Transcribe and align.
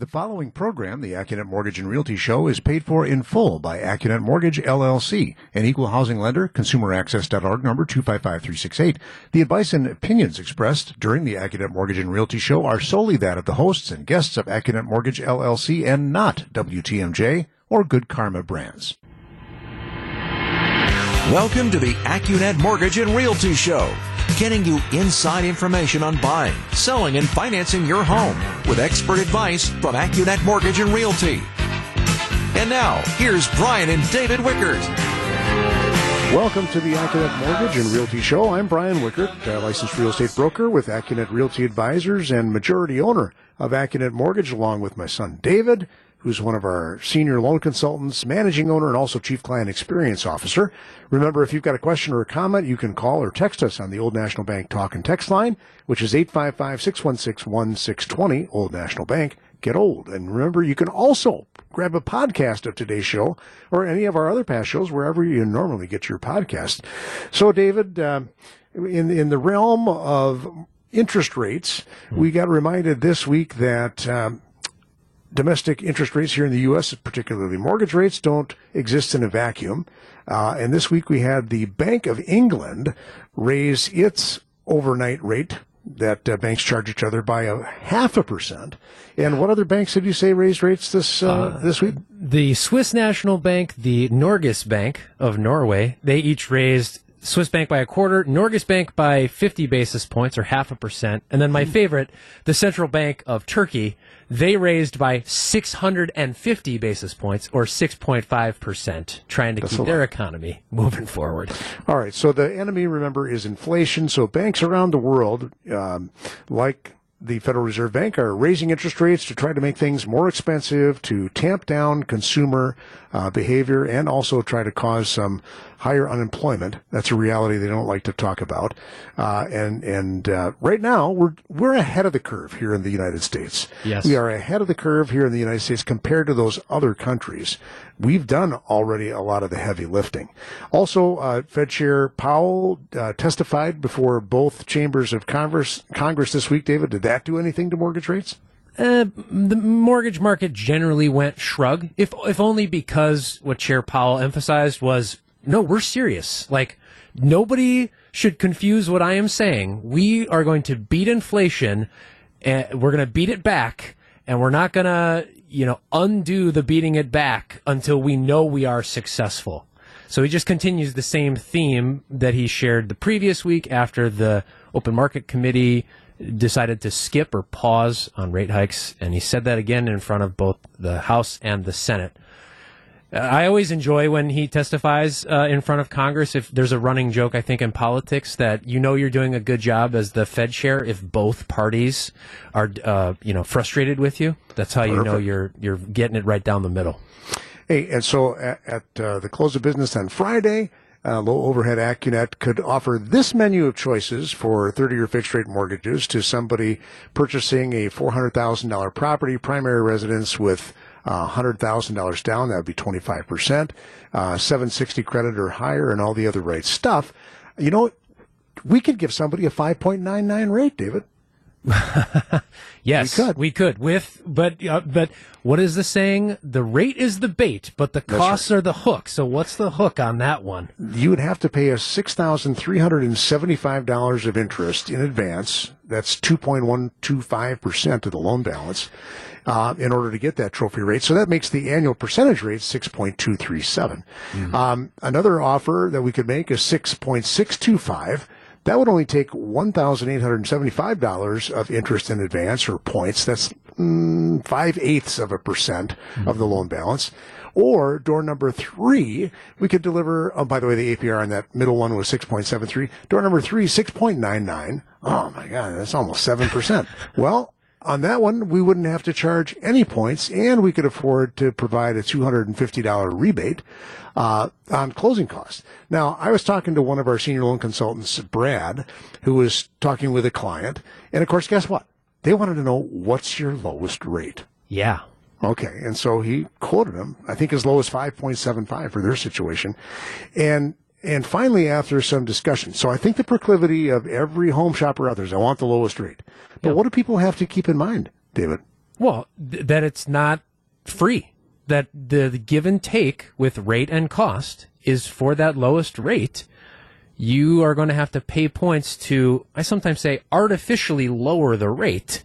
The 0.00 0.06
following 0.06 0.52
program, 0.52 1.00
the 1.00 1.14
Accunet 1.14 1.46
Mortgage 1.46 1.80
and 1.80 1.88
Realty 1.88 2.14
Show, 2.14 2.46
is 2.46 2.60
paid 2.60 2.84
for 2.84 3.04
in 3.04 3.24
full 3.24 3.58
by 3.58 3.80
Accunet 3.80 4.20
Mortgage 4.20 4.62
LLC, 4.62 5.34
an 5.52 5.64
equal 5.64 5.88
housing 5.88 6.20
lender, 6.20 6.46
consumeraccess.org 6.46 7.64
number 7.64 7.84
255368. 7.84 8.96
The 9.32 9.42
advice 9.42 9.72
and 9.72 9.88
opinions 9.88 10.38
expressed 10.38 11.00
during 11.00 11.24
the 11.24 11.34
Accunet 11.34 11.70
Mortgage 11.70 11.98
and 11.98 12.12
Realty 12.12 12.38
Show 12.38 12.64
are 12.64 12.78
solely 12.78 13.16
that 13.16 13.38
of 13.38 13.44
the 13.44 13.54
hosts 13.54 13.90
and 13.90 14.06
guests 14.06 14.36
of 14.36 14.46
Accunet 14.46 14.84
Mortgage 14.84 15.20
LLC 15.20 15.84
and 15.84 16.12
not 16.12 16.44
WTMJ 16.52 17.46
or 17.68 17.82
Good 17.82 18.06
Karma 18.06 18.44
Brands. 18.44 18.96
Welcome 21.32 21.72
to 21.72 21.80
the 21.80 21.94
Accunet 22.04 22.56
Mortgage 22.60 22.98
and 22.98 23.16
Realty 23.16 23.54
Show 23.54 23.92
getting 24.38 24.64
you 24.64 24.80
inside 24.92 25.44
information 25.44 26.04
on 26.04 26.16
buying, 26.20 26.54
selling, 26.70 27.16
and 27.16 27.28
financing 27.28 27.84
your 27.84 28.04
home 28.04 28.36
with 28.68 28.78
expert 28.78 29.18
advice 29.18 29.68
from 29.68 29.96
Accunet 29.96 30.42
Mortgage 30.44 30.78
and 30.78 30.94
Realty. 30.94 31.42
And 32.54 32.70
now, 32.70 33.02
here's 33.16 33.48
Brian 33.56 33.90
and 33.90 34.08
David 34.12 34.38
Wickert. 34.38 34.78
Welcome 36.32 36.68
to 36.68 36.78
the 36.78 36.92
Accunet 36.92 37.36
Mortgage 37.40 37.78
and 37.78 37.86
Realty 37.86 38.20
Show. 38.20 38.50
I'm 38.50 38.68
Brian 38.68 38.98
Wickert, 38.98 39.44
licensed 39.60 39.98
real 39.98 40.10
estate 40.10 40.36
broker 40.36 40.70
with 40.70 40.86
Accunet 40.86 41.32
Realty 41.32 41.64
Advisors 41.64 42.30
and 42.30 42.52
majority 42.52 43.00
owner 43.00 43.32
of 43.58 43.72
Accunet 43.72 44.12
Mortgage, 44.12 44.52
along 44.52 44.80
with 44.80 44.96
my 44.96 45.06
son 45.06 45.40
David 45.42 45.88
who's 46.18 46.40
one 46.40 46.56
of 46.56 46.64
our 46.64 47.00
senior 47.02 47.40
loan 47.40 47.58
consultants, 47.60 48.26
managing 48.26 48.70
owner, 48.70 48.88
and 48.88 48.96
also 48.96 49.18
chief 49.18 49.42
client 49.42 49.70
experience 49.70 50.26
officer. 50.26 50.70
Remember, 51.10 51.42
if 51.42 51.52
you've 51.52 51.62
got 51.62 51.76
a 51.76 51.78
question 51.78 52.12
or 52.12 52.20
a 52.20 52.26
comment, 52.26 52.66
you 52.66 52.76
can 52.76 52.92
call 52.94 53.22
or 53.22 53.30
text 53.30 53.62
us 53.62 53.78
on 53.78 53.90
the 53.90 54.00
Old 54.00 54.14
National 54.14 54.44
Bank 54.44 54.68
talk 54.68 54.94
and 54.94 55.04
text 55.04 55.30
line, 55.30 55.56
which 55.86 56.02
is 56.02 56.12
855-616-1620, 56.14 58.48
Old 58.50 58.72
National 58.72 59.06
Bank. 59.06 59.36
Get 59.60 59.74
old. 59.74 60.08
And 60.08 60.32
remember, 60.32 60.62
you 60.62 60.76
can 60.76 60.86
also 60.88 61.48
grab 61.72 61.94
a 61.94 62.00
podcast 62.00 62.66
of 62.66 62.76
today's 62.76 63.04
show 63.04 63.36
or 63.70 63.86
any 63.86 64.04
of 64.04 64.14
our 64.14 64.30
other 64.30 64.44
past 64.44 64.68
shows 64.68 64.92
wherever 64.92 65.24
you 65.24 65.44
normally 65.44 65.88
get 65.88 66.08
your 66.08 66.18
podcast. 66.18 66.84
So, 67.32 67.50
David, 67.50 67.98
uh, 67.98 68.20
in, 68.74 69.10
in 69.10 69.30
the 69.30 69.38
realm 69.38 69.88
of 69.88 70.66
interest 70.92 71.36
rates, 71.36 71.82
we 72.10 72.30
got 72.30 72.48
reminded 72.48 73.00
this 73.00 73.26
week 73.26 73.56
that 73.56 74.08
um, 74.08 74.42
domestic 75.32 75.82
interest 75.82 76.14
rates 76.14 76.34
here 76.34 76.46
in 76.46 76.52
the 76.52 76.60
U.S., 76.60 76.94
particularly 76.94 77.56
mortgage 77.56 77.94
rates, 77.94 78.20
don't 78.20 78.54
exist 78.74 79.14
in 79.14 79.22
a 79.22 79.28
vacuum. 79.28 79.86
Uh, 80.26 80.56
and 80.58 80.72
this 80.72 80.90
week 80.90 81.08
we 81.08 81.20
had 81.20 81.48
the 81.48 81.66
Bank 81.66 82.06
of 82.06 82.20
England 82.26 82.94
raise 83.36 83.88
its 83.88 84.40
overnight 84.66 85.22
rate 85.24 85.58
that 85.96 86.28
uh, 86.28 86.36
banks 86.36 86.62
charge 86.62 86.90
each 86.90 87.02
other 87.02 87.22
by 87.22 87.44
a 87.44 87.62
half 87.62 88.16
a 88.16 88.22
percent. 88.22 88.76
And 89.16 89.40
what 89.40 89.50
other 89.50 89.64
banks 89.64 89.94
did 89.94 90.04
you 90.04 90.12
say 90.12 90.32
raised 90.32 90.62
rates 90.62 90.92
this 90.92 91.22
uh, 91.22 91.32
uh, 91.32 91.58
this 91.58 91.80
week? 91.80 91.94
The 92.10 92.54
Swiss 92.54 92.92
National 92.92 93.38
Bank, 93.38 93.74
the 93.76 94.08
Norges 94.10 94.68
Bank 94.68 95.00
of 95.18 95.38
Norway, 95.38 95.96
they 96.02 96.18
each 96.18 96.50
raised 96.50 97.00
Swiss 97.20 97.48
Bank 97.48 97.68
by 97.68 97.78
a 97.78 97.86
quarter, 97.86 98.24
Norges 98.24 98.66
Bank 98.66 98.94
by 98.94 99.26
50 99.26 99.66
basis 99.66 100.06
points 100.06 100.38
or 100.38 100.44
half 100.44 100.70
a 100.70 100.76
percent, 100.76 101.22
and 101.30 101.40
then 101.40 101.52
my 101.52 101.64
hmm. 101.64 101.70
favorite, 101.70 102.10
the 102.44 102.54
Central 102.54 102.88
Bank 102.88 103.22
of 103.26 103.46
Turkey 103.46 103.96
they 104.30 104.56
raised 104.56 104.98
by 104.98 105.22
650 105.24 106.78
basis 106.78 107.14
points 107.14 107.48
or 107.52 107.64
6.5%, 107.64 109.20
trying 109.26 109.54
to 109.56 109.62
That's 109.62 109.76
keep 109.76 109.86
their 109.86 110.02
economy 110.02 110.62
moving 110.70 111.06
forward. 111.06 111.50
All 111.86 111.96
right. 111.96 112.12
So 112.12 112.32
the 112.32 112.54
enemy, 112.54 112.86
remember, 112.86 113.28
is 113.28 113.46
inflation. 113.46 114.08
So 114.08 114.26
banks 114.26 114.62
around 114.62 114.90
the 114.90 114.98
world, 114.98 115.52
um, 115.70 116.10
like 116.48 116.94
the 117.20 117.38
Federal 117.40 117.64
Reserve 117.64 117.92
Bank 117.92 118.18
are 118.18 118.36
raising 118.36 118.70
interest 118.70 119.00
rates 119.00 119.24
to 119.24 119.34
try 119.34 119.52
to 119.52 119.60
make 119.60 119.76
things 119.76 120.06
more 120.06 120.28
expensive, 120.28 121.02
to 121.02 121.28
tamp 121.30 121.66
down 121.66 122.04
consumer 122.04 122.76
uh, 123.12 123.30
behavior, 123.30 123.84
and 123.84 124.08
also 124.08 124.42
try 124.42 124.62
to 124.62 124.70
cause 124.70 125.08
some 125.08 125.42
higher 125.78 126.08
unemployment. 126.08 126.76
That's 126.90 127.10
a 127.10 127.14
reality 127.14 127.56
they 127.56 127.68
don't 127.68 127.86
like 127.86 128.02
to 128.04 128.12
talk 128.12 128.40
about. 128.40 128.74
Uh, 129.16 129.46
and 129.50 129.82
and 129.84 130.28
uh, 130.28 130.52
right 130.60 130.80
now 130.80 131.10
we're 131.10 131.34
we're 131.48 131.74
ahead 131.74 132.06
of 132.06 132.12
the 132.12 132.20
curve 132.20 132.54
here 132.54 132.74
in 132.74 132.82
the 132.82 132.90
United 132.90 133.22
States. 133.22 133.68
Yes, 133.84 134.04
we 134.04 134.16
are 134.16 134.28
ahead 134.28 134.60
of 134.60 134.66
the 134.66 134.74
curve 134.74 135.10
here 135.10 135.26
in 135.26 135.32
the 135.32 135.38
United 135.38 135.60
States 135.60 135.82
compared 135.82 136.26
to 136.26 136.34
those 136.34 136.58
other 136.68 136.94
countries. 136.94 137.58
We've 137.98 138.26
done 138.26 138.54
already 138.54 139.10
a 139.10 139.20
lot 139.20 139.42
of 139.42 139.50
the 139.50 139.58
heavy 139.58 139.86
lifting. 139.86 140.28
Also, 140.70 141.16
uh, 141.16 141.42
Fed 141.48 141.70
Chair 141.70 142.10
Powell 142.10 142.80
uh, 142.96 143.12
testified 143.14 143.80
before 143.80 144.20
both 144.20 144.66
chambers 144.66 145.12
of 145.12 145.26
Congress 145.26 145.82
Congress 145.94 146.32
this 146.32 146.50
week. 146.50 146.64
David, 146.64 146.90
did 146.90 147.02
that 147.02 147.24
do 147.24 147.38
anything 147.38 147.70
to 147.70 147.76
mortgage 147.76 148.08
rates? 148.08 148.36
Uh, 148.78 149.06
the 149.30 149.56
mortgage 149.56 150.20
market 150.20 150.52
generally 150.52 151.08
went 151.08 151.40
shrug, 151.40 151.88
if 151.96 152.14
if 152.24 152.38
only 152.38 152.66
because 152.66 153.40
what 153.42 153.58
Chair 153.58 153.82
Powell 153.82 154.18
emphasized 154.18 154.80
was 154.80 155.18
no, 155.44 155.60
we're 155.62 155.80
serious. 155.80 156.48
Like, 156.50 156.78
nobody 157.14 157.90
should 158.12 158.38
confuse 158.38 158.90
what 158.90 159.02
I 159.02 159.14
am 159.14 159.28
saying. 159.28 159.82
We 159.82 160.28
are 160.28 160.44
going 160.44 160.62
to 160.64 160.76
beat 160.76 161.08
inflation, 161.08 161.88
and 162.42 162.80
we're 162.80 162.90
going 162.90 163.04
to 163.04 163.10
beat 163.10 163.30
it 163.30 163.42
back, 163.42 163.96
and 164.26 164.40
we're 164.40 164.50
not 164.50 164.72
going 164.72 164.86
to, 164.86 165.26
you 165.48 165.66
know, 165.66 165.80
undo 165.90 166.50
the 166.50 166.62
beating 166.62 166.94
it 166.94 167.10
back 167.10 167.62
until 167.66 168.00
we 168.00 168.16
know 168.16 168.44
we 168.44 168.64
are 168.64 168.82
successful. 168.82 169.66
So 170.06 170.22
he 170.22 170.28
just 170.28 170.46
continues 170.46 170.94
the 170.94 171.02
same 171.02 171.36
theme 171.36 172.04
that 172.08 172.34
he 172.34 172.46
shared 172.46 172.88
the 172.88 172.94
previous 172.94 173.44
week 173.44 173.70
after 173.70 174.08
the 174.08 174.44
Open 174.74 174.94
Market 174.94 175.28
Committee 175.28 175.86
decided 176.36 176.80
to 176.82 176.90
skip 176.90 177.34
or 177.34 177.42
pause 177.42 178.10
on 178.16 178.32
rate 178.32 178.50
hikes. 178.50 178.94
And 179.00 179.14
he 179.14 179.20
said 179.20 179.44
that 179.44 179.58
again 179.58 179.88
in 179.88 180.00
front 180.00 180.22
of 180.22 180.36
both 180.36 180.58
the 180.78 181.02
House 181.02 181.38
and 181.42 181.64
the 181.64 181.72
Senate. 181.72 182.16
I 183.10 183.46
always 183.46 183.70
enjoy 183.70 184.10
when 184.10 184.28
he 184.28 184.46
testifies 184.48 185.24
uh, 185.24 185.46
in 185.48 185.62
front 185.62 185.80
of 185.80 185.88
Congress. 185.88 186.34
If 186.34 186.50
there's 186.50 186.72
a 186.72 186.78
running 186.78 187.10
joke, 187.10 187.34
I 187.34 187.40
think 187.40 187.62
in 187.62 187.72
politics 187.72 188.36
that 188.36 188.68
you 188.68 188.78
know 188.78 188.96
you're 188.96 189.08
doing 189.08 189.34
a 189.34 189.40
good 189.40 189.60
job 189.60 189.94
as 189.94 190.12
the 190.12 190.26
Fed 190.26 190.52
chair 190.52 190.84
if 190.84 191.00
both 191.00 191.48
parties 191.48 192.12
are, 192.52 192.70
uh, 192.84 193.14
you 193.22 193.32
know, 193.32 193.44
frustrated 193.44 193.98
with 193.98 194.20
you. 194.20 194.36
That's 194.56 194.74
how 194.74 194.82
Perfect. 194.82 194.96
you 194.96 195.04
know 195.04 195.16
you're 195.16 195.52
you're 195.58 195.78
getting 195.78 196.16
it 196.16 196.26
right 196.26 196.44
down 196.44 196.62
the 196.62 196.68
middle. 196.68 197.00
Hey, 197.66 197.88
and 197.88 198.04
so 198.04 198.36
at, 198.36 198.60
at 198.66 199.00
uh, 199.00 199.18
the 199.20 199.28
close 199.30 199.56
of 199.56 199.62
business 199.62 199.96
on 199.96 200.10
Friday, 200.10 200.68
uh, 201.08 201.20
low 201.20 201.44
overhead 201.44 201.78
Accunet 201.78 202.38
could 202.38 202.60
offer 202.60 202.98
this 203.00 203.34
menu 203.34 203.66
of 203.66 203.74
choices 203.74 204.30
for 204.30 204.70
30 204.70 204.94
year 204.94 205.06
fixed 205.06 205.32
rate 205.32 205.46
mortgages 205.46 206.06
to 206.08 206.22
somebody 206.22 206.80
purchasing 207.14 207.72
a 207.72 207.88
$400,000 207.88 208.94
property, 208.94 209.38
primary 209.38 209.80
residence 209.80 210.38
with 210.38 210.74
uh, 211.04 211.28
$100,000 211.28 212.22
down, 212.22 212.50
that 212.50 212.56
would 212.56 212.66
be 212.66 212.74
25%, 212.74 213.70
uh, 214.12 214.36
760 214.36 215.02
credit 215.02 215.38
or 215.38 215.48
higher, 215.48 215.90
and 215.90 216.00
all 216.00 216.12
the 216.12 216.26
other 216.26 216.42
right 216.42 216.64
stuff. 216.64 217.14
You 217.56 217.70
know, 217.70 217.90
we 218.64 218.80
could 218.80 218.98
give 218.98 219.14
somebody 219.14 219.46
a 219.46 219.50
5.99 219.50 220.50
rate, 220.50 220.76
David. 220.76 221.04
yes, 222.82 223.18
we 223.18 223.24
could. 223.24 223.38
we 223.38 223.50
could. 223.50 223.78
With 223.78 224.22
but 224.26 224.64
uh, 224.64 224.80
but 224.80 225.10
what 225.42 225.60
is 225.60 225.74
the 225.74 225.84
saying? 225.84 226.38
The 226.42 226.62
rate 226.62 226.96
is 226.96 227.20
the 227.20 227.28
bait, 227.28 227.72
but 227.76 227.92
the 227.92 228.00
costs 228.00 228.50
right. 228.50 228.58
are 228.58 228.60
the 228.60 228.72
hook. 228.72 229.08
So 229.08 229.24
what's 229.24 229.56
the 229.56 229.72
hook 229.72 229.98
on 230.00 230.18
that 230.18 230.42
one? 230.42 230.70
You 230.78 231.10
would 231.10 231.20
have 231.20 231.38
to 231.40 231.48
pay 231.48 231.72
us 231.72 231.82
six 231.82 232.14
thousand 232.14 232.56
three 232.56 232.78
hundred 232.78 233.02
and 233.02 233.18
seventy-five 233.18 233.86
dollars 233.86 234.26
of 234.26 234.36
interest 234.36 234.90
in 234.90 235.00
advance. 235.00 235.72
That's 235.84 236.20
two 236.20 236.36
point 236.36 236.64
one 236.64 236.92
two 237.00 237.22
five 237.22 237.60
percent 237.60 238.06
of 238.06 238.12
the 238.12 238.18
loan 238.18 238.42
balance 238.42 238.88
uh, 239.48 239.74
in 239.78 239.92
order 239.92 240.10
to 240.10 240.18
get 240.18 240.36
that 240.36 240.52
trophy 240.52 240.82
rate. 240.82 241.02
So 241.02 241.14
that 241.14 241.28
makes 241.28 241.48
the 241.48 241.70
annual 241.70 241.94
percentage 241.94 242.42
rate 242.42 242.60
6.237. 242.60 243.16
Mm-hmm. 244.32 244.54
Um, 244.54 244.92
another 245.00 245.40
offer 245.40 245.88
that 245.90 246.02
we 246.02 246.12
could 246.12 246.28
make 246.28 246.50
is 246.50 246.60
6.625. 246.60 248.26
That 248.68 248.78
would 248.78 248.88
only 248.90 249.06
take 249.06 249.30
$1,875 249.30 251.50
of 251.50 251.70
interest 251.70 252.10
in 252.10 252.20
advance 252.20 252.68
or 252.68 252.78
points. 252.78 253.24
That's 253.24 253.48
mm, 253.78 254.46
five 254.46 254.78
eighths 254.82 255.18
of 255.18 255.32
a 255.32 255.38
percent 255.38 255.94
mm-hmm. 256.14 256.28
of 256.28 256.36
the 256.36 256.44
loan 256.44 256.68
balance. 256.68 257.10
Or 257.54 257.98
door 257.98 258.22
number 258.22 258.52
three, 258.52 259.30
we 259.58 259.68
could 259.68 259.80
deliver. 259.80 260.36
Oh, 260.36 260.44
by 260.44 260.60
the 260.60 260.66
way, 260.66 260.74
the 260.74 260.94
APR 260.94 261.22
on 261.22 261.30
that 261.30 261.54
middle 261.54 261.76
one 261.76 261.96
was 261.96 262.12
6.73. 262.12 262.90
Door 263.08 263.22
number 263.22 263.40
three, 263.40 263.64
6.99. 263.64 264.82
Oh 265.02 265.30
my 265.30 265.48
God, 265.48 265.78
that's 265.78 265.94
almost 265.94 266.28
7%. 266.28 266.86
well, 267.16 267.54
on 267.82 268.00
that 268.00 268.20
one, 268.20 268.48
we 268.48 268.60
wouldn't 268.60 268.86
have 268.86 269.02
to 269.04 269.12
charge 269.12 269.56
any 269.62 269.84
points, 269.84 270.30
and 270.30 270.62
we 270.62 270.72
could 270.72 270.84
afford 270.84 271.36
to 271.36 271.52
provide 271.52 271.96
a 271.96 272.02
$250 272.02 273.20
rebate 273.20 273.62
uh, 274.16 274.50
on 274.70 274.92
closing 274.92 275.26
costs. 275.26 275.62
Now, 275.88 276.16
I 276.20 276.30
was 276.30 276.42
talking 276.42 276.74
to 276.74 276.82
one 276.82 276.98
of 276.98 277.06
our 277.06 277.18
senior 277.18 277.44
loan 277.44 277.58
consultants, 277.58 278.18
Brad, 278.18 278.84
who 279.22 279.34
was 279.34 279.68
talking 279.80 280.12
with 280.12 280.26
a 280.26 280.30
client, 280.30 280.82
and 281.12 281.22
of 281.22 281.28
course, 281.28 281.46
guess 281.46 281.68
what? 281.68 281.86
They 282.22 282.34
wanted 282.34 282.56
to 282.56 282.62
know 282.62 282.82
what's 282.90 283.38
your 283.38 283.54
lowest 283.54 284.04
rate. 284.04 284.44
Yeah. 284.66 285.00
Okay, 285.42 285.80
and 285.84 285.96
so 285.96 286.20
he 286.20 286.46
quoted 286.58 286.94
them. 286.94 287.14
I 287.28 287.36
think 287.36 287.52
as 287.52 287.64
low 287.64 287.78
as 287.78 287.88
5.75 287.88 288.90
for 288.90 289.00
their 289.00 289.14
situation, 289.14 289.76
and 290.34 290.74
and 291.02 291.24
finally, 291.24 291.68
after 291.68 292.02
some 292.02 292.24
discussion, 292.24 292.72
so 292.74 292.90
I 292.90 292.96
think 292.96 293.16
the 293.16 293.24
proclivity 293.24 293.88
of 293.88 294.06
every 294.06 294.50
home 294.50 294.72
shopper 294.72 295.08
out 295.08 295.16
there 295.16 295.24
is 295.24 295.32
I 295.32 295.36
want 295.36 295.58
the 295.58 295.66
lowest 295.66 296.00
rate. 296.00 296.22
But 296.60 296.74
what 296.74 296.82
do 296.82 296.90
people 296.90 297.18
have 297.18 297.36
to 297.36 297.46
keep 297.46 297.68
in 297.68 297.76
mind, 297.76 298.10
David? 298.34 298.60
Well, 298.98 299.28
th- 299.50 299.66
that 299.66 299.84
it's 299.84 300.08
not 300.08 300.40
free. 300.84 301.32
That 301.68 301.86
the, 301.92 302.28
the 302.28 302.38
give 302.38 302.66
and 302.66 302.82
take 302.82 303.26
with 303.36 303.58
rate 303.58 303.90
and 303.90 304.10
cost 304.10 304.66
is 304.82 305.06
for 305.06 305.34
that 305.34 305.56
lowest 305.56 305.98
rate. 305.98 306.44
You 307.16 307.62
are 307.62 307.74
going 307.74 307.88
to 307.88 307.94
have 307.94 308.10
to 308.12 308.20
pay 308.20 308.48
points 308.48 308.96
to, 309.08 309.46
I 309.54 309.62
sometimes 309.62 310.00
say, 310.00 310.22
artificially 310.32 311.08
lower 311.08 311.56
the 311.56 311.68
rate. 311.68 312.24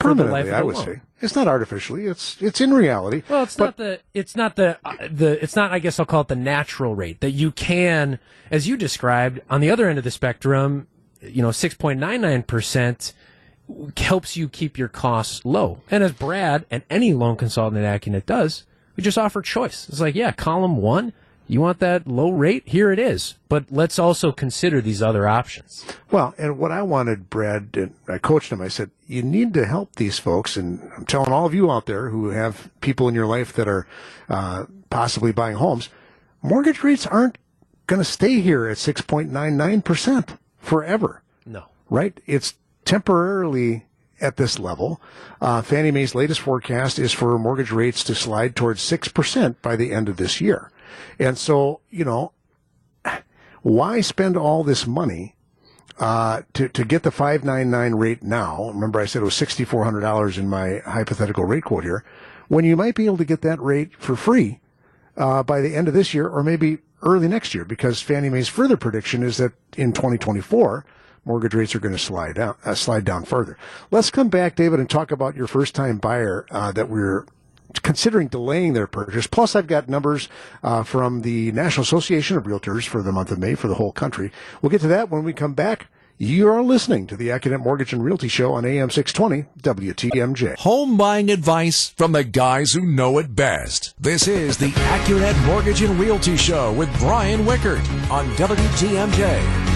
For 0.00 0.14
the 0.14 0.24
life 0.24 0.46
Permanently, 0.46 0.52
I 0.52 0.62
would 0.62 0.76
say. 0.76 1.00
It's 1.20 1.34
not 1.34 1.48
artificially. 1.48 2.06
It's 2.06 2.40
it's 2.40 2.60
in 2.60 2.72
reality. 2.72 3.22
Well, 3.28 3.42
it's 3.42 3.56
but 3.56 3.64
not 3.64 3.76
the 3.76 4.00
it's 4.14 4.36
not 4.36 4.56
the 4.56 4.78
uh, 4.84 5.08
the 5.10 5.42
it's 5.42 5.56
not 5.56 5.72
I 5.72 5.80
guess 5.80 5.98
I'll 5.98 6.06
call 6.06 6.20
it 6.20 6.28
the 6.28 6.36
natural 6.36 6.94
rate 6.94 7.20
that 7.20 7.32
you 7.32 7.50
can 7.50 8.20
as 8.50 8.68
you 8.68 8.76
described 8.76 9.40
on 9.50 9.60
the 9.60 9.70
other 9.70 9.88
end 9.88 9.98
of 9.98 10.04
the 10.04 10.10
spectrum, 10.10 10.86
you 11.20 11.42
know, 11.42 11.48
6.99% 11.48 13.12
helps 13.98 14.36
you 14.36 14.48
keep 14.48 14.78
your 14.78 14.88
costs 14.88 15.44
low. 15.44 15.80
And 15.90 16.02
as 16.02 16.12
Brad 16.12 16.64
and 16.70 16.82
any 16.88 17.12
loan 17.12 17.36
consultant 17.36 17.82
at 17.82 18.00
Accunet 18.00 18.26
does, 18.26 18.64
we 18.96 19.02
just 19.02 19.18
offer 19.18 19.42
choice. 19.42 19.88
It's 19.88 20.00
like, 20.00 20.14
yeah, 20.14 20.32
column 20.32 20.78
1, 20.78 21.12
you 21.48 21.60
want 21.60 21.78
that 21.80 22.06
low 22.06 22.30
rate? 22.30 22.62
Here 22.66 22.92
it 22.92 22.98
is. 22.98 23.34
But 23.48 23.64
let's 23.70 23.98
also 23.98 24.30
consider 24.32 24.80
these 24.80 25.02
other 25.02 25.26
options. 25.26 25.84
Well, 26.10 26.34
and 26.38 26.58
what 26.58 26.70
I 26.70 26.82
wanted, 26.82 27.30
Brad, 27.30 27.70
and 27.74 27.94
I 28.06 28.18
coached 28.18 28.52
him. 28.52 28.60
I 28.60 28.68
said, 28.68 28.90
you 29.06 29.22
need 29.22 29.54
to 29.54 29.64
help 29.66 29.96
these 29.96 30.18
folks, 30.18 30.56
and 30.56 30.90
I'm 30.96 31.06
telling 31.06 31.32
all 31.32 31.46
of 31.46 31.54
you 31.54 31.70
out 31.70 31.86
there 31.86 32.10
who 32.10 32.28
have 32.28 32.70
people 32.80 33.08
in 33.08 33.14
your 33.14 33.26
life 33.26 33.52
that 33.54 33.66
are 33.66 33.86
uh, 34.28 34.66
possibly 34.90 35.32
buying 35.32 35.56
homes. 35.56 35.88
Mortgage 36.42 36.82
rates 36.84 37.06
aren't 37.06 37.38
going 37.86 38.00
to 38.00 38.04
stay 38.04 38.40
here 38.40 38.68
at 38.68 38.76
6.99 38.76 39.82
percent 39.84 40.36
forever, 40.58 41.22
No. 41.46 41.64
right? 41.88 42.20
It's 42.26 42.54
temporarily 42.84 43.86
at 44.20 44.36
this 44.36 44.58
level. 44.58 45.00
Uh, 45.40 45.62
Fannie 45.62 45.90
Mae's 45.92 46.14
latest 46.14 46.40
forecast 46.40 46.98
is 46.98 47.12
for 47.12 47.38
mortgage 47.38 47.70
rates 47.70 48.02
to 48.04 48.14
slide 48.14 48.54
towards 48.56 48.82
six 48.82 49.08
percent 49.08 49.62
by 49.62 49.76
the 49.76 49.92
end 49.92 50.08
of 50.08 50.16
this 50.16 50.40
year, 50.40 50.70
and 51.18 51.38
so 51.38 51.80
you 51.90 52.04
know, 52.04 52.32
why 53.62 54.00
spend 54.00 54.36
all 54.36 54.64
this 54.64 54.86
money? 54.86 55.34
uh, 55.98 56.42
to, 56.54 56.68
to 56.68 56.84
get 56.84 57.02
the 57.02 57.10
599 57.10 57.94
rate 57.94 58.22
now, 58.22 58.68
remember 58.68 59.00
I 59.00 59.06
said 59.06 59.22
it 59.22 59.24
was 59.24 59.34
$6,400 59.34 60.38
in 60.38 60.48
my 60.48 60.78
hypothetical 60.84 61.44
rate 61.44 61.64
quote 61.64 61.84
here, 61.84 62.04
when 62.48 62.64
you 62.64 62.76
might 62.76 62.94
be 62.94 63.06
able 63.06 63.18
to 63.18 63.24
get 63.24 63.42
that 63.42 63.60
rate 63.60 63.90
for 63.98 64.16
free 64.16 64.60
uh, 65.16 65.42
by 65.42 65.60
the 65.60 65.74
end 65.74 65.88
of 65.88 65.94
this 65.94 66.14
year 66.14 66.28
or 66.28 66.42
maybe 66.42 66.78
early 67.02 67.28
next 67.28 67.54
year 67.54 67.64
because 67.64 68.00
Fannie 68.00 68.28
Mae's 68.28 68.48
further 68.48 68.76
prediction 68.76 69.22
is 69.22 69.36
that 69.38 69.52
in 69.76 69.92
2024, 69.92 70.84
mortgage 71.24 71.54
rates 71.54 71.74
are 71.74 71.80
going 71.80 71.94
to 71.94 71.98
slide 71.98 72.36
down, 72.36 72.56
uh, 72.64 72.74
slide 72.74 73.04
down 73.04 73.24
further. 73.24 73.58
Let's 73.90 74.10
come 74.10 74.28
back, 74.28 74.56
David, 74.56 74.80
and 74.80 74.88
talk 74.88 75.10
about 75.10 75.36
your 75.36 75.46
first 75.46 75.74
time 75.74 75.98
buyer 75.98 76.46
uh, 76.50 76.72
that 76.72 76.88
we're 76.88 77.26
considering 77.82 78.28
delaying 78.28 78.72
their 78.72 78.86
purchase. 78.86 79.26
Plus, 79.26 79.54
I've 79.54 79.66
got 79.66 79.88
numbers 79.88 80.28
uh, 80.62 80.82
from 80.82 81.22
the 81.22 81.52
National 81.52 81.82
Association 81.82 82.36
of 82.36 82.44
Realtors 82.44 82.86
for 82.86 83.02
the 83.02 83.12
month 83.12 83.30
of 83.30 83.38
May 83.38 83.54
for 83.54 83.68
the 83.68 83.74
whole 83.74 83.92
country. 83.92 84.32
We'll 84.62 84.70
get 84.70 84.80
to 84.82 84.88
that 84.88 85.10
when 85.10 85.24
we 85.24 85.32
come 85.32 85.54
back. 85.54 85.86
You 86.20 86.48
are 86.48 86.64
listening 86.64 87.06
to 87.08 87.16
the 87.16 87.28
Accunet 87.28 87.60
Mortgage 87.60 87.92
and 87.92 88.04
Realty 88.04 88.26
Show 88.26 88.52
on 88.52 88.64
AM 88.64 88.90
620 88.90 89.48
WTMJ. 89.62 90.56
Home 90.58 90.96
buying 90.96 91.30
advice 91.30 91.90
from 91.90 92.10
the 92.10 92.24
guys 92.24 92.72
who 92.72 92.84
know 92.84 93.18
it 93.18 93.36
best. 93.36 93.94
This 94.00 94.26
is 94.26 94.56
the 94.56 94.70
AccuNet 94.72 95.46
Mortgage 95.46 95.80
and 95.82 95.96
Realty 95.96 96.36
Show 96.36 96.72
with 96.72 96.92
Brian 96.98 97.44
Wickert 97.44 97.78
on 98.10 98.26
WTMJ. 98.30 99.68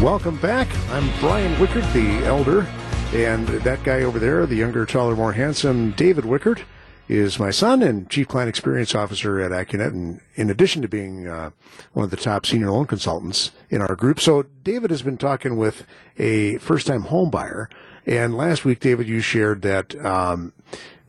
Welcome 0.00 0.36
back. 0.36 0.68
I'm 0.90 1.10
Brian 1.18 1.56
Wickert, 1.56 1.92
the 1.92 2.24
elder, 2.24 2.68
and 3.12 3.48
that 3.48 3.82
guy 3.84 4.02
over 4.02 4.18
there, 4.18 4.44
the 4.44 4.56
younger, 4.56 4.84
taller, 4.84 5.16
more 5.16 5.32
handsome 5.32 5.92
David 5.92 6.24
Wickert, 6.24 6.60
is 7.08 7.38
my 7.38 7.50
son 7.50 7.82
and 7.82 8.10
Chief 8.10 8.28
Client 8.28 8.50
Experience 8.50 8.94
Officer 8.94 9.40
at 9.40 9.50
Accunet, 9.50 9.92
and 9.92 10.20
in 10.34 10.50
addition 10.50 10.82
to 10.82 10.88
being 10.88 11.26
uh, 11.26 11.50
one 11.94 12.04
of 12.04 12.10
the 12.10 12.18
top 12.18 12.44
senior 12.44 12.70
loan 12.70 12.86
consultants 12.86 13.52
in 13.70 13.80
our 13.80 13.96
group. 13.96 14.20
So 14.20 14.44
David 14.62 14.90
has 14.90 15.00
been 15.00 15.16
talking 15.16 15.56
with 15.56 15.86
a 16.18 16.58
first-time 16.58 17.02
home 17.02 17.30
buyer, 17.30 17.70
and 18.04 18.36
last 18.36 18.66
week, 18.66 18.80
David, 18.80 19.08
you 19.08 19.20
shared 19.20 19.62
that 19.62 19.94
um, 20.04 20.52